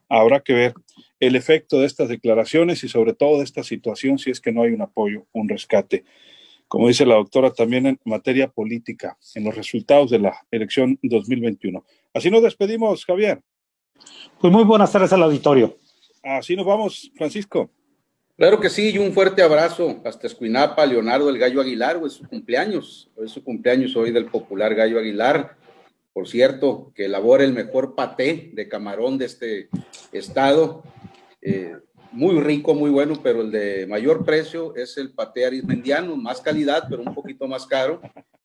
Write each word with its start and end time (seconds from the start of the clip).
Habrá 0.08 0.40
que 0.40 0.54
ver 0.54 0.74
el 1.20 1.36
efecto 1.36 1.82
de 1.82 1.86
estas 1.86 2.08
declaraciones 2.08 2.82
y 2.86 2.88
sobre 2.88 3.12
todo 3.12 3.40
de 3.40 3.44
esta 3.44 3.62
situación 3.62 4.20
si 4.20 4.32
es 4.32 4.40
que 4.40 4.54
no 4.54 4.64
hay 4.64 4.72
un 4.72 4.82
apoyo, 4.82 5.26
un 5.34 5.50
rescate. 5.50 6.06
como 6.70 6.88
dice 6.88 7.06
la 7.06 7.16
doctora, 7.16 7.52
también 7.52 7.88
en 7.88 8.00
materia 8.06 8.48
política, 8.48 9.18
en 9.36 9.44
los 9.44 9.54
resultados 9.54 10.12
de 10.12 10.20
la 10.20 10.46
elección 10.50 10.98
2021. 11.02 11.84
Así 12.14 12.32
nos 12.32 12.42
despedimos, 12.42 13.04
Javier. 13.04 13.42
Pues 14.40 14.54
muy 14.54 14.64
buenas 14.64 14.94
tardes 14.94 15.12
al 15.12 15.24
auditorio. 15.24 15.76
Así 16.24 16.56
nos 16.56 16.66
vamos, 16.66 17.12
Francisco. 17.18 17.70
Claro 18.38 18.60
que 18.60 18.70
sí, 18.70 18.92
y 18.92 19.00
un 19.00 19.14
fuerte 19.14 19.42
abrazo 19.42 20.00
hasta 20.06 20.28
Escuinapa, 20.28 20.86
Leonardo 20.86 21.28
el 21.28 21.40
Gallo 21.40 21.60
Aguilar, 21.60 22.00
es 22.06 22.14
su 22.14 22.28
cumpleaños, 22.28 23.10
es 23.18 23.32
su 23.32 23.44
cumpleaños 23.44 23.96
hoy 23.96 24.12
del 24.12 24.28
popular 24.28 24.76
Gallo 24.76 25.00
Aguilar, 25.00 25.58
por 26.14 26.28
cierto, 26.28 26.92
que 26.94 27.06
elabora 27.06 27.44
el 27.44 27.52
mejor 27.52 27.96
paté 27.96 28.52
de 28.54 28.70
camarón 28.70 29.18
de 29.18 29.26
este 29.26 29.70
estado, 30.12 30.84
eh, 31.42 31.78
muy 32.12 32.40
rico, 32.40 32.76
muy 32.76 32.92
bueno, 32.92 33.20
pero 33.24 33.42
el 33.42 33.50
de 33.50 33.88
mayor 33.88 34.24
precio 34.24 34.76
es 34.76 34.98
el 34.98 35.14
paté 35.14 35.48
arismendiano, 35.48 36.16
más 36.16 36.40
calidad, 36.40 36.84
pero 36.88 37.02
un 37.02 37.16
poquito 37.16 37.48
más 37.48 37.66
caro. 37.66 38.02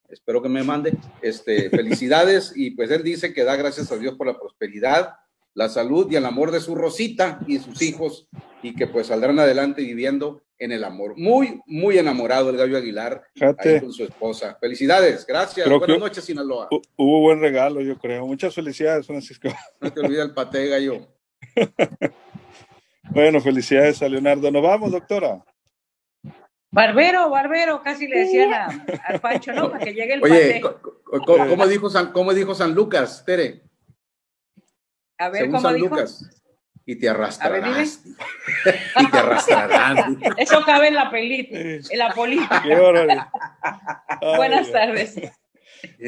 Espero 0.08 0.42
que 0.42 0.48
me 0.48 0.62
mande. 0.62 0.96
Este, 1.20 1.68
felicidades 1.68 2.54
y 2.56 2.70
pues 2.70 2.90
él 2.90 3.02
dice 3.02 3.34
que 3.34 3.44
da 3.44 3.56
gracias 3.56 3.92
a 3.92 3.98
Dios 3.98 4.14
por 4.14 4.26
la 4.26 4.38
prosperidad, 4.38 5.16
la 5.54 5.68
salud 5.68 6.10
y 6.10 6.16
el 6.16 6.24
amor 6.24 6.50
de 6.50 6.60
su 6.60 6.74
Rosita 6.74 7.40
y 7.46 7.58
sus 7.58 7.82
hijos 7.82 8.28
y 8.62 8.74
que 8.74 8.86
pues 8.86 9.08
saldrán 9.08 9.38
adelante 9.38 9.82
viviendo 9.82 10.42
en 10.58 10.72
el 10.72 10.84
amor. 10.84 11.14
Muy, 11.16 11.60
muy 11.66 11.98
enamorado 11.98 12.50
el 12.50 12.56
Gallo 12.56 12.76
Aguilar 12.76 13.22
con 13.80 13.92
su 13.92 14.04
esposa. 14.04 14.56
Felicidades, 14.60 15.26
gracias. 15.26 15.68
Buenas 15.68 15.98
noches, 15.98 16.24
Sinaloa. 16.24 16.68
Hubo 16.96 17.20
buen 17.20 17.40
regalo, 17.40 17.80
yo 17.80 17.98
creo. 17.98 18.26
Muchas 18.26 18.54
felicidades, 18.54 19.06
Francisco. 19.06 19.48
No 19.80 19.92
te 19.92 20.00
olvides 20.00 20.24
el 20.24 20.34
paté, 20.34 20.68
Gallo. 20.68 21.08
bueno, 23.10 23.40
felicidades 23.40 24.00
a 24.02 24.08
Leonardo. 24.08 24.50
Nos 24.50 24.62
vamos, 24.62 24.92
doctora. 24.92 25.44
Barbero, 26.70 27.28
barbero, 27.28 27.82
casi 27.82 28.06
le 28.06 28.20
decían 28.20 28.54
a, 28.54 29.18
Pancho, 29.20 29.52
¿no? 29.52 29.70
Para 29.70 29.84
que 29.84 29.92
llegue 29.92 30.14
el 30.14 30.22
Oye, 30.22 30.62
¿cómo, 31.26 31.66
dijo 31.66 31.90
San, 31.90 32.12
¿cómo 32.12 32.32
dijo 32.32 32.54
San 32.54 32.74
Lucas, 32.74 33.24
Tere? 33.26 33.64
A 35.22 35.28
ver, 35.28 35.46
¿cómo 35.46 35.60
San 35.60 35.76
dijo? 35.76 35.88
Lucas. 35.88 36.28
Y 36.84 36.96
te 36.96 37.08
arrastrarás. 37.08 38.02
y 39.00 39.10
te 39.10 39.18
arrastrarás. 39.18 40.04
Eso 40.36 40.62
cabe 40.66 40.88
en 40.88 40.94
la 40.94 41.12
película, 41.12 41.60
en 41.60 41.98
la 41.98 42.12
política. 42.12 42.64
Buenas 44.36 44.72
tardes. 44.72 45.14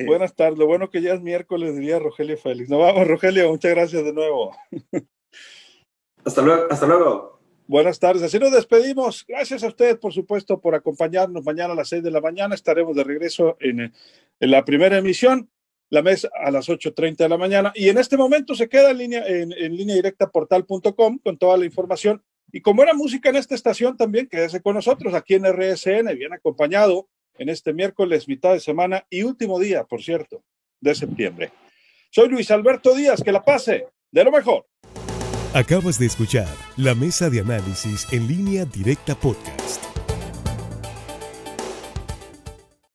Buenas 0.04 0.34
tardes. 0.34 0.58
Lo 0.58 0.66
bueno 0.66 0.90
que 0.90 1.00
ya 1.00 1.14
es 1.14 1.20
miércoles, 1.20 1.76
diría 1.76 2.00
Rogelio 2.00 2.36
Félix. 2.36 2.68
Nos 2.68 2.80
vamos, 2.80 3.06
Rogelio. 3.06 3.48
Muchas 3.50 3.70
gracias 3.70 4.04
de 4.04 4.12
nuevo. 4.12 4.56
Hasta 6.24 6.42
luego. 6.42 6.66
Hasta 6.68 6.86
luego. 6.86 7.40
Buenas 7.66 7.98
tardes, 7.98 8.22
así 8.22 8.38
nos 8.38 8.52
despedimos. 8.52 9.24
Gracias 9.26 9.62
a 9.62 9.68
usted, 9.68 9.98
por 9.98 10.12
supuesto, 10.12 10.60
por 10.60 10.74
acompañarnos. 10.74 11.44
Mañana 11.44 11.72
a 11.72 11.76
las 11.76 11.88
seis 11.88 12.02
de 12.02 12.10
la 12.10 12.20
mañana 12.20 12.54
estaremos 12.54 12.94
de 12.96 13.04
regreso 13.04 13.56
en, 13.60 13.80
en 14.40 14.50
la 14.50 14.64
primera 14.64 14.98
emisión, 14.98 15.48
la 15.90 16.02
mesa 16.02 16.28
a 16.42 16.50
las 16.50 16.68
8.30 16.68 17.16
de 17.16 17.28
la 17.28 17.38
mañana. 17.38 17.72
Y 17.74 17.88
en 17.88 17.98
este 17.98 18.16
momento 18.16 18.54
se 18.54 18.68
queda 18.68 18.90
en 18.90 18.98
línea, 18.98 19.26
en, 19.26 19.50
línea 19.76 19.94
directa 19.94 20.30
portal.com 20.30 21.18
con 21.18 21.38
toda 21.38 21.56
la 21.56 21.64
información. 21.64 22.22
Y 22.52 22.60
como 22.60 22.82
era 22.82 22.94
música 22.94 23.30
en 23.30 23.36
esta 23.36 23.54
estación, 23.54 23.96
también 23.96 24.28
quédese 24.28 24.60
con 24.60 24.74
nosotros 24.74 25.14
aquí 25.14 25.34
en 25.34 25.44
RSN, 25.44 26.16
bien 26.16 26.32
acompañado 26.32 27.08
en 27.36 27.48
este 27.48 27.72
miércoles, 27.72 28.28
mitad 28.28 28.52
de 28.52 28.60
semana 28.60 29.04
y 29.10 29.22
último 29.22 29.58
día, 29.58 29.84
por 29.84 30.02
cierto, 30.02 30.44
de 30.80 30.94
septiembre. 30.94 31.50
Soy 32.10 32.28
Luis 32.28 32.50
Alberto 32.50 32.94
Díaz, 32.94 33.22
que 33.22 33.32
la 33.32 33.44
pase 33.44 33.88
de 34.12 34.24
lo 34.24 34.30
mejor. 34.30 34.66
Acabas 35.52 35.98
de 35.98 36.06
escuchar 36.06 36.48
la 36.76 36.94
mesa 36.94 37.30
de 37.30 37.40
análisis 37.40 38.06
en 38.12 38.26
línea 38.28 38.64
directa 38.64 39.14
podcast. 39.14 39.93